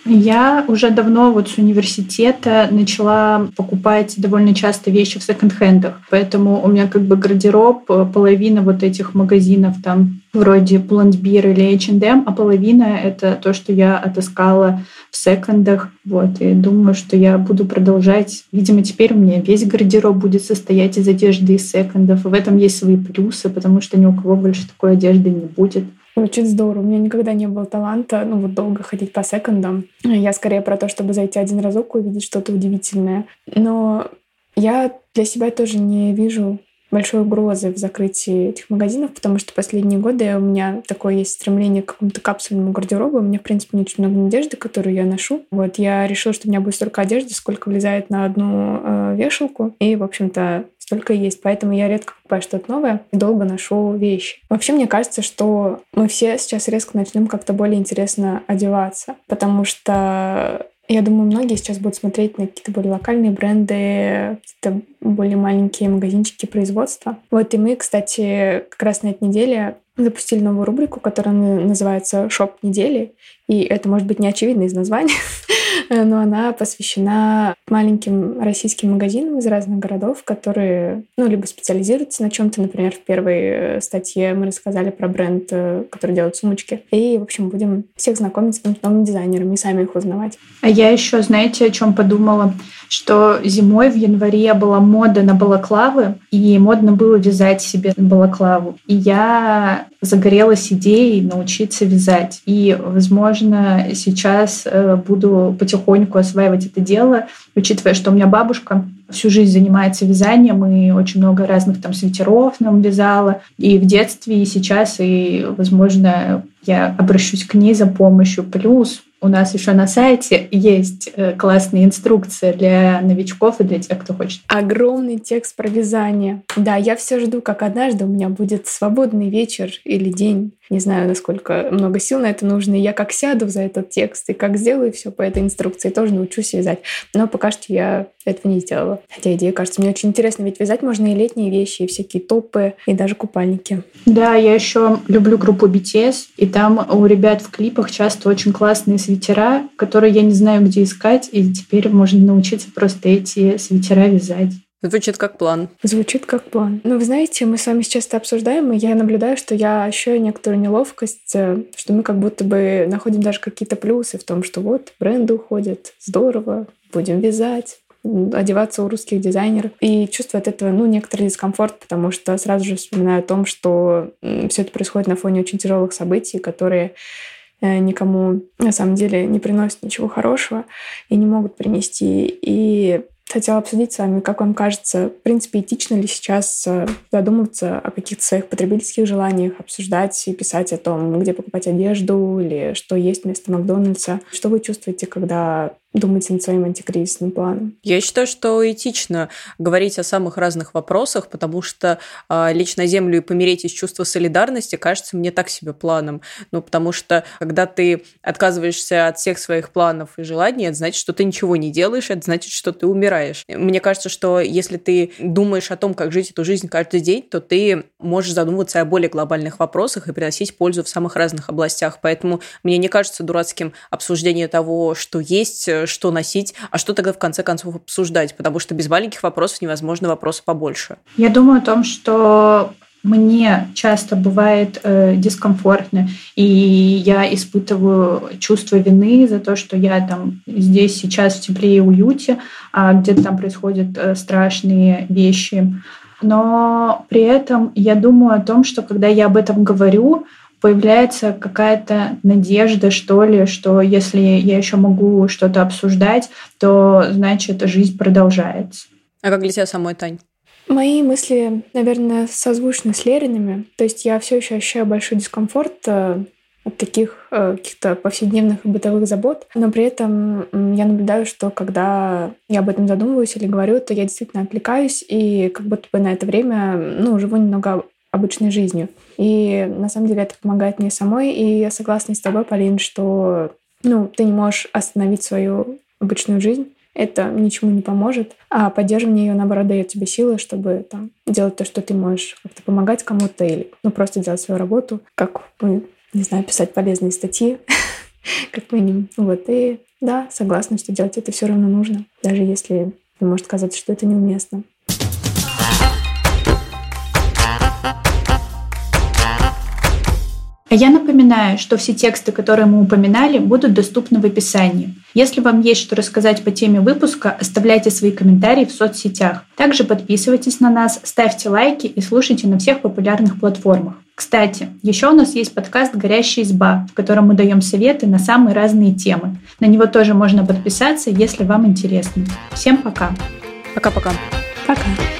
Я 0.04 0.64
уже 0.68 0.90
давно 0.90 1.32
вот 1.32 1.48
с 1.48 1.58
университета 1.58 2.68
начала 2.76 3.48
покупать 3.56 4.14
довольно 4.16 4.54
часто 4.54 4.90
вещи 4.90 5.18
в 5.18 5.22
секонд-хендах, 5.22 6.00
поэтому 6.10 6.62
у 6.62 6.68
меня 6.68 6.86
как 6.86 7.02
бы 7.02 7.16
гардероб, 7.16 7.90
э, 7.90 8.06
половина 8.12 8.62
вот 8.62 8.82
этих 8.82 9.14
магазинов 9.14 9.74
там 9.82 10.20
вроде 10.32 10.76
Pull&Bear 10.76 11.52
или 11.52 11.74
H&M, 11.74 12.24
а 12.26 12.32
половина— 12.32 12.84
это 13.04 13.38
то, 13.42 13.52
что 13.52 13.72
я 13.72 13.96
отыскала 13.98 14.82
в 15.10 15.16
секондах. 15.16 15.88
Вот, 16.04 16.40
и 16.40 16.52
думаю, 16.52 16.94
что 16.94 17.16
я 17.16 17.38
буду 17.38 17.64
продолжать. 17.64 18.44
Видимо, 18.52 18.82
теперь 18.82 19.14
у 19.14 19.16
меня 19.16 19.40
весь 19.40 19.66
гардероб 19.66 20.16
будет 20.16 20.44
состоять 20.44 20.98
из 20.98 21.08
одежды 21.08 21.54
из 21.54 21.70
секондов. 21.70 22.24
И 22.24 22.28
в 22.28 22.34
этом 22.34 22.58
есть 22.58 22.78
свои 22.78 22.96
плюсы, 22.96 23.48
потому 23.48 23.80
что 23.80 23.98
ни 23.98 24.06
у 24.06 24.12
кого 24.12 24.36
больше 24.36 24.68
такой 24.68 24.92
одежды 24.92 25.30
не 25.30 25.46
будет. 25.46 25.84
Звучит 26.16 26.48
здорово. 26.48 26.82
У 26.82 26.86
меня 26.86 26.98
никогда 26.98 27.34
не 27.34 27.46
было 27.46 27.66
таланта, 27.66 28.24
ну 28.24 28.38
вот 28.38 28.54
долго 28.54 28.82
ходить 28.82 29.12
по 29.12 29.22
секондам. 29.22 29.84
Я 30.02 30.32
скорее 30.32 30.62
про 30.62 30.78
то, 30.78 30.88
чтобы 30.88 31.12
зайти 31.12 31.38
один 31.38 31.60
разок 31.60 31.94
и 31.94 31.98
увидеть 31.98 32.24
что-то 32.24 32.52
удивительное. 32.52 33.26
Но 33.54 34.10
я 34.54 34.92
для 35.14 35.26
себя 35.26 35.50
тоже 35.50 35.78
не 35.78 36.14
вижу 36.14 36.58
большой 36.90 37.22
угрозы 37.22 37.70
в 37.70 37.76
закрытии 37.76 38.48
этих 38.48 38.70
магазинов, 38.70 39.12
потому 39.12 39.38
что 39.38 39.52
последние 39.52 39.98
годы 39.98 40.36
у 40.36 40.40
меня 40.40 40.82
такое 40.86 41.16
есть 41.16 41.32
стремление 41.32 41.82
к 41.82 41.92
какому-то 41.92 42.20
капсульному 42.20 42.72
гардеробу. 42.72 43.18
У 43.18 43.22
меня, 43.22 43.38
в 43.38 43.42
принципе, 43.42 43.76
не 43.76 43.82
очень 43.82 44.06
много 44.06 44.28
одежды, 44.28 44.56
которую 44.56 44.94
я 44.94 45.04
ношу. 45.04 45.44
Вот 45.50 45.78
я 45.78 46.06
решила, 46.06 46.32
что 46.32 46.48
у 46.48 46.50
меня 46.50 46.60
будет 46.60 46.76
столько 46.76 47.02
одежды, 47.02 47.34
сколько 47.34 47.68
влезает 47.68 48.08
на 48.08 48.24
одну 48.24 48.80
э, 48.82 49.16
вешалку. 49.16 49.74
И, 49.80 49.96
в 49.96 50.02
общем-то, 50.02 50.64
столько 50.86 51.12
есть. 51.12 51.42
Поэтому 51.42 51.72
я 51.72 51.88
редко 51.88 52.14
покупаю 52.14 52.42
что-то 52.42 52.70
новое 52.70 53.02
и 53.12 53.16
долго 53.16 53.44
ношу 53.44 53.94
вещи. 53.94 54.38
Вообще, 54.48 54.72
мне 54.72 54.86
кажется, 54.86 55.20
что 55.20 55.80
мы 55.92 56.08
все 56.08 56.38
сейчас 56.38 56.68
резко 56.68 56.96
начнем 56.96 57.26
как-то 57.26 57.52
более 57.52 57.78
интересно 57.78 58.42
одеваться, 58.46 59.16
потому 59.26 59.64
что 59.64 60.66
я 60.88 61.02
думаю, 61.02 61.26
многие 61.26 61.56
сейчас 61.56 61.78
будут 61.78 61.96
смотреть 61.96 62.38
на 62.38 62.46
какие-то 62.46 62.70
более 62.70 62.92
локальные 62.92 63.32
бренды, 63.32 64.38
какие-то 64.40 64.86
более 65.00 65.36
маленькие 65.36 65.88
магазинчики 65.88 66.46
производства. 66.46 67.18
Вот 67.32 67.52
и 67.52 67.58
мы, 67.58 67.74
кстати, 67.74 68.64
как 68.70 68.82
раз 68.82 69.02
на 69.02 69.08
этой 69.08 69.26
неделе 69.26 69.78
запустили 69.96 70.40
новую 70.40 70.64
рубрику, 70.64 71.00
которая 71.00 71.34
называется 71.34 72.30
«Шоп 72.30 72.62
недели». 72.62 73.14
И 73.48 73.62
это 73.62 73.88
может 73.88 74.06
быть 74.06 74.20
не 74.20 74.28
очевидно 74.28 74.64
из 74.64 74.74
названия, 74.74 75.14
но 75.90 76.20
она 76.20 76.52
посвящена 76.52 77.54
маленьким 77.68 78.40
российским 78.40 78.92
магазинам 78.92 79.38
из 79.38 79.46
разных 79.46 79.78
городов, 79.78 80.22
которые, 80.24 81.04
ну, 81.16 81.26
либо 81.26 81.46
специализируются 81.46 82.22
на 82.22 82.30
чем-то. 82.30 82.60
Например, 82.62 82.92
в 82.92 83.00
первой 83.00 83.40
э, 83.40 83.80
статье 83.80 84.34
мы 84.34 84.46
рассказали 84.46 84.90
про 84.90 85.08
бренд, 85.08 85.44
э, 85.50 85.84
который 85.90 86.14
делает 86.14 86.36
сумочки. 86.36 86.82
И, 86.90 87.18
в 87.18 87.22
общем, 87.22 87.48
будем 87.48 87.84
всех 87.96 88.16
знакомить 88.16 88.56
с 88.56 88.62
новыми 88.82 89.04
дизайнерами 89.04 89.54
и 89.54 89.56
сами 89.56 89.82
их 89.82 89.94
узнавать. 89.94 90.38
А 90.62 90.68
я 90.68 90.90
еще, 90.90 91.22
знаете, 91.22 91.66
о 91.66 91.70
чем 91.70 91.94
подумала? 91.94 92.54
Что 92.88 93.40
зимой 93.44 93.90
в 93.90 93.96
январе 93.96 94.54
была 94.54 94.80
мода 94.80 95.22
на 95.22 95.34
балаклавы, 95.34 96.14
и 96.30 96.58
модно 96.58 96.92
было 96.92 97.16
вязать 97.16 97.60
себе 97.60 97.92
балаклаву. 97.96 98.78
И 98.86 98.94
я 98.94 99.86
загорелась 100.00 100.72
идеей 100.72 101.20
научиться 101.20 101.84
вязать. 101.84 102.42
И, 102.46 102.76
возможно, 102.78 103.88
сейчас 103.94 104.62
э, 104.64 104.96
буду 104.96 105.56
потихоньку 105.58 105.75
осваивать 106.18 106.66
это 106.66 106.80
дело, 106.80 107.26
учитывая, 107.54 107.94
что 107.94 108.10
у 108.10 108.14
меня 108.14 108.26
бабушка 108.26 108.84
всю 109.10 109.30
жизнь 109.30 109.52
занимается 109.52 110.04
вязанием 110.04 110.64
и 110.66 110.90
очень 110.90 111.20
много 111.20 111.46
разных 111.46 111.80
там 111.80 111.92
свитеров 111.92 112.60
нам 112.60 112.80
вязала. 112.80 113.40
И 113.56 113.78
в 113.78 113.86
детстве, 113.86 114.42
и 114.42 114.46
сейчас, 114.46 114.96
и, 114.98 115.46
возможно, 115.56 116.44
я 116.64 116.94
обращусь 116.98 117.44
к 117.44 117.54
ней 117.54 117.74
за 117.74 117.86
помощью. 117.86 118.44
Плюс 118.44 119.02
у 119.20 119.28
нас 119.28 119.54
еще 119.54 119.72
на 119.72 119.86
сайте 119.86 120.48
есть 120.50 121.10
э, 121.16 121.32
классные 121.32 121.84
инструкции 121.84 122.52
для 122.52 123.00
новичков 123.00 123.60
и 123.60 123.64
для 123.64 123.78
тех, 123.78 123.98
кто 123.98 124.14
хочет. 124.14 124.42
Огромный 124.48 125.18
текст 125.18 125.56
про 125.56 125.68
вязание. 125.68 126.42
Да, 126.56 126.76
я 126.76 126.96
все 126.96 127.20
жду, 127.20 127.40
как 127.40 127.62
однажды 127.62 128.04
у 128.04 128.08
меня 128.08 128.28
будет 128.28 128.66
свободный 128.66 129.30
вечер 129.30 129.70
или 129.84 130.10
день. 130.10 130.52
Не 130.68 130.80
знаю, 130.80 131.08
насколько 131.08 131.68
много 131.70 131.98
сил 131.98 132.18
на 132.18 132.30
это 132.30 132.44
нужно. 132.44 132.74
И 132.74 132.80
я 132.80 132.92
как 132.92 133.12
сяду 133.12 133.48
за 133.48 133.62
этот 133.62 133.90
текст 133.90 134.28
и 134.28 134.34
как 134.34 134.56
сделаю 134.56 134.92
все 134.92 135.10
по 135.10 135.22
этой 135.22 135.42
инструкции, 135.42 135.90
тоже 135.90 136.12
научусь 136.14 136.52
вязать. 136.52 136.80
Но 137.14 137.26
пока 137.26 137.50
что 137.50 137.72
я 137.72 138.08
этого 138.26 138.52
не 138.52 138.60
сделала. 138.60 139.00
Хотя 139.08 139.34
идея 139.34 139.52
кажется 139.52 139.80
мне 139.80 139.90
очень 139.90 140.10
интересно, 140.10 140.44
ведь 140.44 140.60
вязать 140.60 140.82
можно 140.82 141.06
и 141.06 141.14
летние 141.14 141.50
вещи, 141.50 141.82
и 141.82 141.86
всякие 141.86 142.22
топы, 142.22 142.74
и 142.86 142.94
даже 142.94 143.14
купальники. 143.14 143.82
Да, 144.04 144.34
я 144.34 144.54
еще 144.54 144.98
люблю 145.08 145.38
группу 145.38 145.66
BTS, 145.66 146.28
и 146.36 146.46
там 146.46 146.86
у 146.90 147.06
ребят 147.06 147.42
в 147.42 147.50
клипах 147.50 147.90
часто 147.90 148.28
очень 148.28 148.52
классные 148.52 148.98
свитера, 148.98 149.68
которые 149.76 150.12
я 150.12 150.22
не 150.22 150.32
знаю, 150.32 150.64
где 150.64 150.82
искать, 150.82 151.28
и 151.32 151.52
теперь 151.52 151.88
можно 151.88 152.18
научиться 152.20 152.68
просто 152.74 153.08
эти 153.08 153.56
свитера 153.56 154.06
вязать. 154.06 154.52
Звучит 154.82 155.16
как 155.16 155.38
план. 155.38 155.68
Звучит 155.82 156.26
как 156.26 156.44
план. 156.44 156.80
Ну, 156.84 156.98
вы 156.98 157.04
знаете, 157.04 157.46
мы 157.46 157.56
с 157.56 157.66
вами 157.66 157.82
сейчас 157.82 158.06
это 158.06 158.18
обсуждаем, 158.18 158.72
и 158.72 158.78
я 158.78 158.94
наблюдаю, 158.94 159.36
что 159.36 159.54
я 159.54 159.84
ощущаю 159.84 160.20
некоторую 160.20 160.60
неловкость, 160.60 161.34
э, 161.34 161.62
что 161.74 161.92
мы 161.92 162.02
как 162.02 162.18
будто 162.18 162.44
бы 162.44 162.86
находим 162.88 163.22
даже 163.22 163.40
какие-то 163.40 163.76
плюсы 163.76 164.18
в 164.18 164.24
том, 164.24 164.42
что 164.42 164.60
вот 164.60 164.92
бренды 165.00 165.34
уходят, 165.34 165.94
здорово, 166.00 166.66
будем 166.92 167.20
вязать, 167.20 167.78
одеваться 168.32 168.82
у 168.82 168.88
русских 168.88 169.20
дизайнеров. 169.20 169.72
И 169.80 170.08
чувствую 170.08 170.40
от 170.40 170.48
этого, 170.48 170.70
ну, 170.70 170.86
некоторый 170.86 171.24
дискомфорт, 171.24 171.78
потому 171.78 172.10
что 172.10 172.36
сразу 172.38 172.64
же 172.64 172.76
вспоминаю 172.76 173.20
о 173.20 173.26
том, 173.26 173.46
что 173.46 174.12
все 174.20 174.62
это 174.62 174.70
происходит 174.72 175.08
на 175.08 175.16
фоне 175.16 175.40
очень 175.40 175.58
тяжелых 175.58 175.92
событий, 175.92 176.38
которые 176.38 176.94
э, 177.60 177.78
никому 177.78 178.42
на 178.58 178.72
самом 178.72 178.94
деле 178.94 179.26
не 179.26 179.38
приносят 179.38 179.82
ничего 179.82 180.08
хорошего 180.08 180.64
и 181.08 181.16
не 181.16 181.26
могут 181.26 181.56
принести. 181.56 182.26
И 182.42 183.00
хотела 183.28 183.58
обсудить 183.58 183.92
с 183.92 183.98
вами, 183.98 184.20
как 184.20 184.40
вам 184.40 184.54
кажется, 184.54 185.08
в 185.08 185.22
принципе, 185.22 185.60
этично 185.60 185.94
ли 185.96 186.06
сейчас 186.06 186.64
э, 186.66 186.86
задумываться 187.10 187.78
о 187.78 187.90
каких-то 187.90 188.24
своих 188.24 188.46
потребительских 188.46 189.06
желаниях, 189.06 189.54
обсуждать 189.58 190.28
и 190.28 190.34
писать 190.34 190.72
о 190.72 190.78
том, 190.78 191.18
где 191.18 191.32
покупать 191.32 191.66
одежду 191.66 192.38
или 192.40 192.74
что 192.74 192.96
есть 192.96 193.24
вместо 193.24 193.50
Макдональдса. 193.52 194.20
Что 194.32 194.48
вы 194.48 194.60
чувствуете, 194.60 195.06
когда 195.06 195.74
думаете 195.98 196.32
над 196.32 196.42
своим 196.42 196.64
антикризисным 196.64 197.30
планом? 197.30 197.76
Я 197.82 198.00
считаю, 198.00 198.26
что 198.26 198.68
этично 198.70 199.28
говорить 199.58 199.98
о 199.98 200.02
самых 200.02 200.36
разных 200.36 200.74
вопросах, 200.74 201.28
потому 201.28 201.62
что 201.62 201.98
э, 202.28 202.52
лечь 202.52 202.76
землю 202.76 203.18
и 203.18 203.20
помереть 203.20 203.64
из 203.64 203.72
чувства 203.72 204.04
солидарности 204.04 204.76
кажется 204.76 205.16
мне 205.16 205.30
так 205.30 205.48
себе 205.48 205.72
планом. 205.72 206.20
Ну, 206.52 206.62
потому 206.62 206.92
что 206.92 207.24
когда 207.38 207.66
ты 207.66 208.04
отказываешься 208.22 209.08
от 209.08 209.18
всех 209.18 209.38
своих 209.38 209.70
планов 209.70 210.18
и 210.18 210.22
желаний, 210.22 210.66
это 210.66 210.76
значит, 210.76 211.00
что 211.00 211.12
ты 211.12 211.24
ничего 211.24 211.56
не 211.56 211.70
делаешь, 211.70 212.10
это 212.10 212.22
значит, 212.22 212.52
что 212.52 212.72
ты 212.72 212.86
умираешь. 212.86 213.44
Мне 213.48 213.80
кажется, 213.80 214.08
что 214.08 214.40
если 214.40 214.76
ты 214.76 215.12
думаешь 215.18 215.70
о 215.70 215.76
том, 215.76 215.94
как 215.94 216.12
жить 216.12 216.30
эту 216.30 216.44
жизнь 216.44 216.68
каждый 216.68 217.00
день, 217.00 217.22
то 217.22 217.40
ты 217.40 217.84
можешь 217.98 218.32
задумываться 218.32 218.80
о 218.80 218.84
более 218.84 219.08
глобальных 219.08 219.58
вопросах 219.58 220.08
и 220.08 220.12
приносить 220.12 220.56
пользу 220.56 220.84
в 220.84 220.88
самых 220.88 221.16
разных 221.16 221.48
областях. 221.48 221.98
Поэтому 222.02 222.40
мне 222.62 222.78
не 222.78 222.88
кажется 222.88 223.22
дурацким 223.22 223.72
обсуждение 223.90 224.48
того, 224.48 224.94
что 224.94 225.20
есть, 225.20 225.68
что 225.88 226.10
носить, 226.10 226.54
а 226.70 226.78
что 226.78 226.94
тогда 226.94 227.12
в 227.12 227.18
конце 227.18 227.42
концов 227.42 227.76
обсуждать, 227.76 228.36
потому 228.36 228.58
что 228.58 228.74
без 228.74 228.88
маленьких 228.88 229.22
вопросов 229.22 229.62
невозможно 229.62 230.08
вопросы 230.08 230.42
побольше. 230.44 230.96
Я 231.16 231.28
думаю 231.28 231.58
о 231.58 231.64
том, 231.64 231.84
что 231.84 232.72
мне 233.06 233.68
часто 233.74 234.16
бывает 234.16 234.80
э, 234.82 235.14
дискомфортно, 235.16 236.08
и 236.34 236.42
я 236.42 237.32
испытываю 237.32 238.30
чувство 238.40 238.76
вины 238.76 239.28
за 239.28 239.38
то, 239.38 239.54
что 239.54 239.76
я 239.76 240.04
там 240.06 240.42
здесь 240.46 240.96
сейчас 240.96 241.36
в 241.36 241.42
тепле 241.42 241.76
и 241.76 241.80
уюте, 241.80 242.38
а 242.72 242.92
где-то 242.94 243.22
там 243.22 243.38
происходят 243.38 243.96
э, 243.96 244.16
страшные 244.16 245.06
вещи. 245.08 245.72
Но 246.20 247.06
при 247.08 247.22
этом 247.22 247.70
я 247.74 247.94
думаю 247.94 248.34
о 248.34 248.42
том, 248.42 248.64
что 248.64 248.82
когда 248.82 249.06
я 249.06 249.26
об 249.26 249.36
этом 249.36 249.62
говорю, 249.62 250.26
появляется 250.66 251.32
какая-то 251.32 252.18
надежда, 252.24 252.90
что 252.90 253.22
ли, 253.22 253.46
что 253.46 253.80
если 253.80 254.18
я 254.18 254.58
еще 254.58 254.76
могу 254.76 255.28
что-то 255.28 255.62
обсуждать, 255.62 256.28
то 256.58 257.04
значит 257.08 257.62
жизнь 257.68 257.96
продолжается. 257.96 258.88
А 259.22 259.30
как 259.30 259.42
для 259.42 259.50
тебя 259.50 259.64
самой, 259.64 259.94
Тань? 259.94 260.18
Мои 260.66 261.04
мысли, 261.04 261.62
наверное, 261.72 262.26
созвучны 262.28 262.94
с 262.94 263.04
Лериными. 263.04 263.66
То 263.76 263.84
есть 263.84 264.04
я 264.04 264.18
все 264.18 264.38
еще 264.38 264.56
ощущаю 264.56 264.86
большой 264.86 265.18
дискомфорт 265.18 265.86
э, 265.86 266.24
от 266.64 266.76
таких 266.76 267.28
э, 267.30 267.52
каких-то 267.56 267.94
повседневных 267.94 268.64
и 268.64 268.68
бытовых 268.68 269.06
забот. 269.06 269.46
Но 269.54 269.70
при 269.70 269.84
этом 269.84 270.48
я 270.74 270.84
наблюдаю, 270.84 271.26
что 271.26 271.50
когда 271.50 272.32
я 272.48 272.58
об 272.58 272.68
этом 272.68 272.88
задумываюсь 272.88 273.36
или 273.36 273.46
говорю, 273.46 273.78
то 273.78 273.94
я 273.94 274.02
действительно 274.02 274.42
отвлекаюсь 274.42 275.04
и 275.06 275.48
как 275.48 275.64
будто 275.64 275.86
бы 275.92 276.00
на 276.00 276.12
это 276.12 276.26
время 276.26 276.76
ну, 276.76 277.20
живу 277.20 277.36
немного 277.36 277.84
обычной 278.10 278.50
жизнью. 278.50 278.88
И 279.16 279.64
на 279.64 279.88
самом 279.88 280.08
деле 280.08 280.22
это 280.22 280.34
помогает 280.40 280.78
мне 280.78 280.90
самой. 280.90 281.32
И 281.32 281.58
я 281.58 281.70
согласна 281.70 282.14
с 282.14 282.20
тобой, 282.20 282.44
Полин, 282.44 282.78
что 282.78 283.52
ну, 283.82 284.08
ты 284.08 284.24
не 284.24 284.32
можешь 284.32 284.68
остановить 284.72 285.22
свою 285.22 285.78
обычную 286.00 286.40
жизнь. 286.40 286.72
Это 286.94 287.24
ничему 287.24 287.70
не 287.70 287.82
поможет. 287.82 288.36
А 288.48 288.70
поддерживание 288.70 289.26
ее, 289.26 289.34
наоборот, 289.34 289.66
дает 289.66 289.88
тебе 289.88 290.06
силы, 290.06 290.38
чтобы 290.38 290.86
там, 290.90 291.10
делать 291.26 291.56
то, 291.56 291.64
что 291.64 291.82
ты 291.82 291.92
можешь, 291.92 292.36
как-то 292.42 292.62
помогать 292.62 293.02
кому-то 293.02 293.44
или 293.44 293.70
ну, 293.82 293.90
просто 293.90 294.20
делать 294.20 294.40
свою 294.40 294.58
работу, 294.58 295.00
как, 295.14 295.42
ну, 295.60 295.84
не 296.14 296.22
знаю, 296.22 296.44
писать 296.44 296.72
полезные 296.72 297.12
статьи, 297.12 297.58
как 298.50 298.72
минимум. 298.72 299.08
Вот. 299.18 299.44
И 299.48 299.80
да, 300.00 300.28
согласна, 300.30 300.78
что 300.78 300.92
делать 300.92 301.18
это 301.18 301.32
все 301.32 301.46
равно 301.46 301.68
нужно, 301.68 302.06
даже 302.22 302.42
если 302.42 302.92
может 303.20 303.46
казаться, 303.46 303.78
что 303.78 303.92
это 303.92 304.06
неуместно. 304.06 304.62
Я 310.76 310.90
напоминаю, 310.90 311.58
что 311.58 311.76
все 311.76 311.94
тексты, 311.94 312.32
которые 312.32 312.66
мы 312.66 312.82
упоминали, 312.82 313.38
будут 313.38 313.72
доступны 313.72 314.20
в 314.20 314.24
описании. 314.24 314.94
Если 315.14 315.40
вам 315.40 315.60
есть 315.60 315.80
что 315.80 315.96
рассказать 315.96 316.42
по 316.44 316.50
теме 316.50 316.80
выпуска, 316.80 317.36
оставляйте 317.40 317.90
свои 317.90 318.10
комментарии 318.12 318.64
в 318.64 318.70
соцсетях. 318.70 319.44
Также 319.56 319.84
подписывайтесь 319.84 320.60
на 320.60 320.70
нас, 320.70 321.00
ставьте 321.02 321.48
лайки 321.48 321.86
и 321.86 322.00
слушайте 322.00 322.46
на 322.46 322.58
всех 322.58 322.80
популярных 322.80 323.40
платформах. 323.40 323.94
Кстати, 324.14 324.68
еще 324.82 325.10
у 325.10 325.14
нас 325.14 325.34
есть 325.34 325.54
подкаст 325.54 325.94
«Горящая 325.94 326.44
изба», 326.44 326.86
в 326.90 326.94
котором 326.94 327.28
мы 327.28 327.34
даем 327.34 327.60
советы 327.60 328.06
на 328.06 328.18
самые 328.18 328.54
разные 328.54 328.94
темы. 328.94 329.36
На 329.60 329.66
него 329.66 329.86
тоже 329.86 330.14
можно 330.14 330.44
подписаться, 330.44 331.10
если 331.10 331.44
вам 331.44 331.66
интересно. 331.66 332.24
Всем 332.52 332.78
пока. 332.78 333.10
Пока-пока. 333.74 334.12
Пока. 334.66 334.80
-пока. 334.80 334.84
пока. 334.96 335.15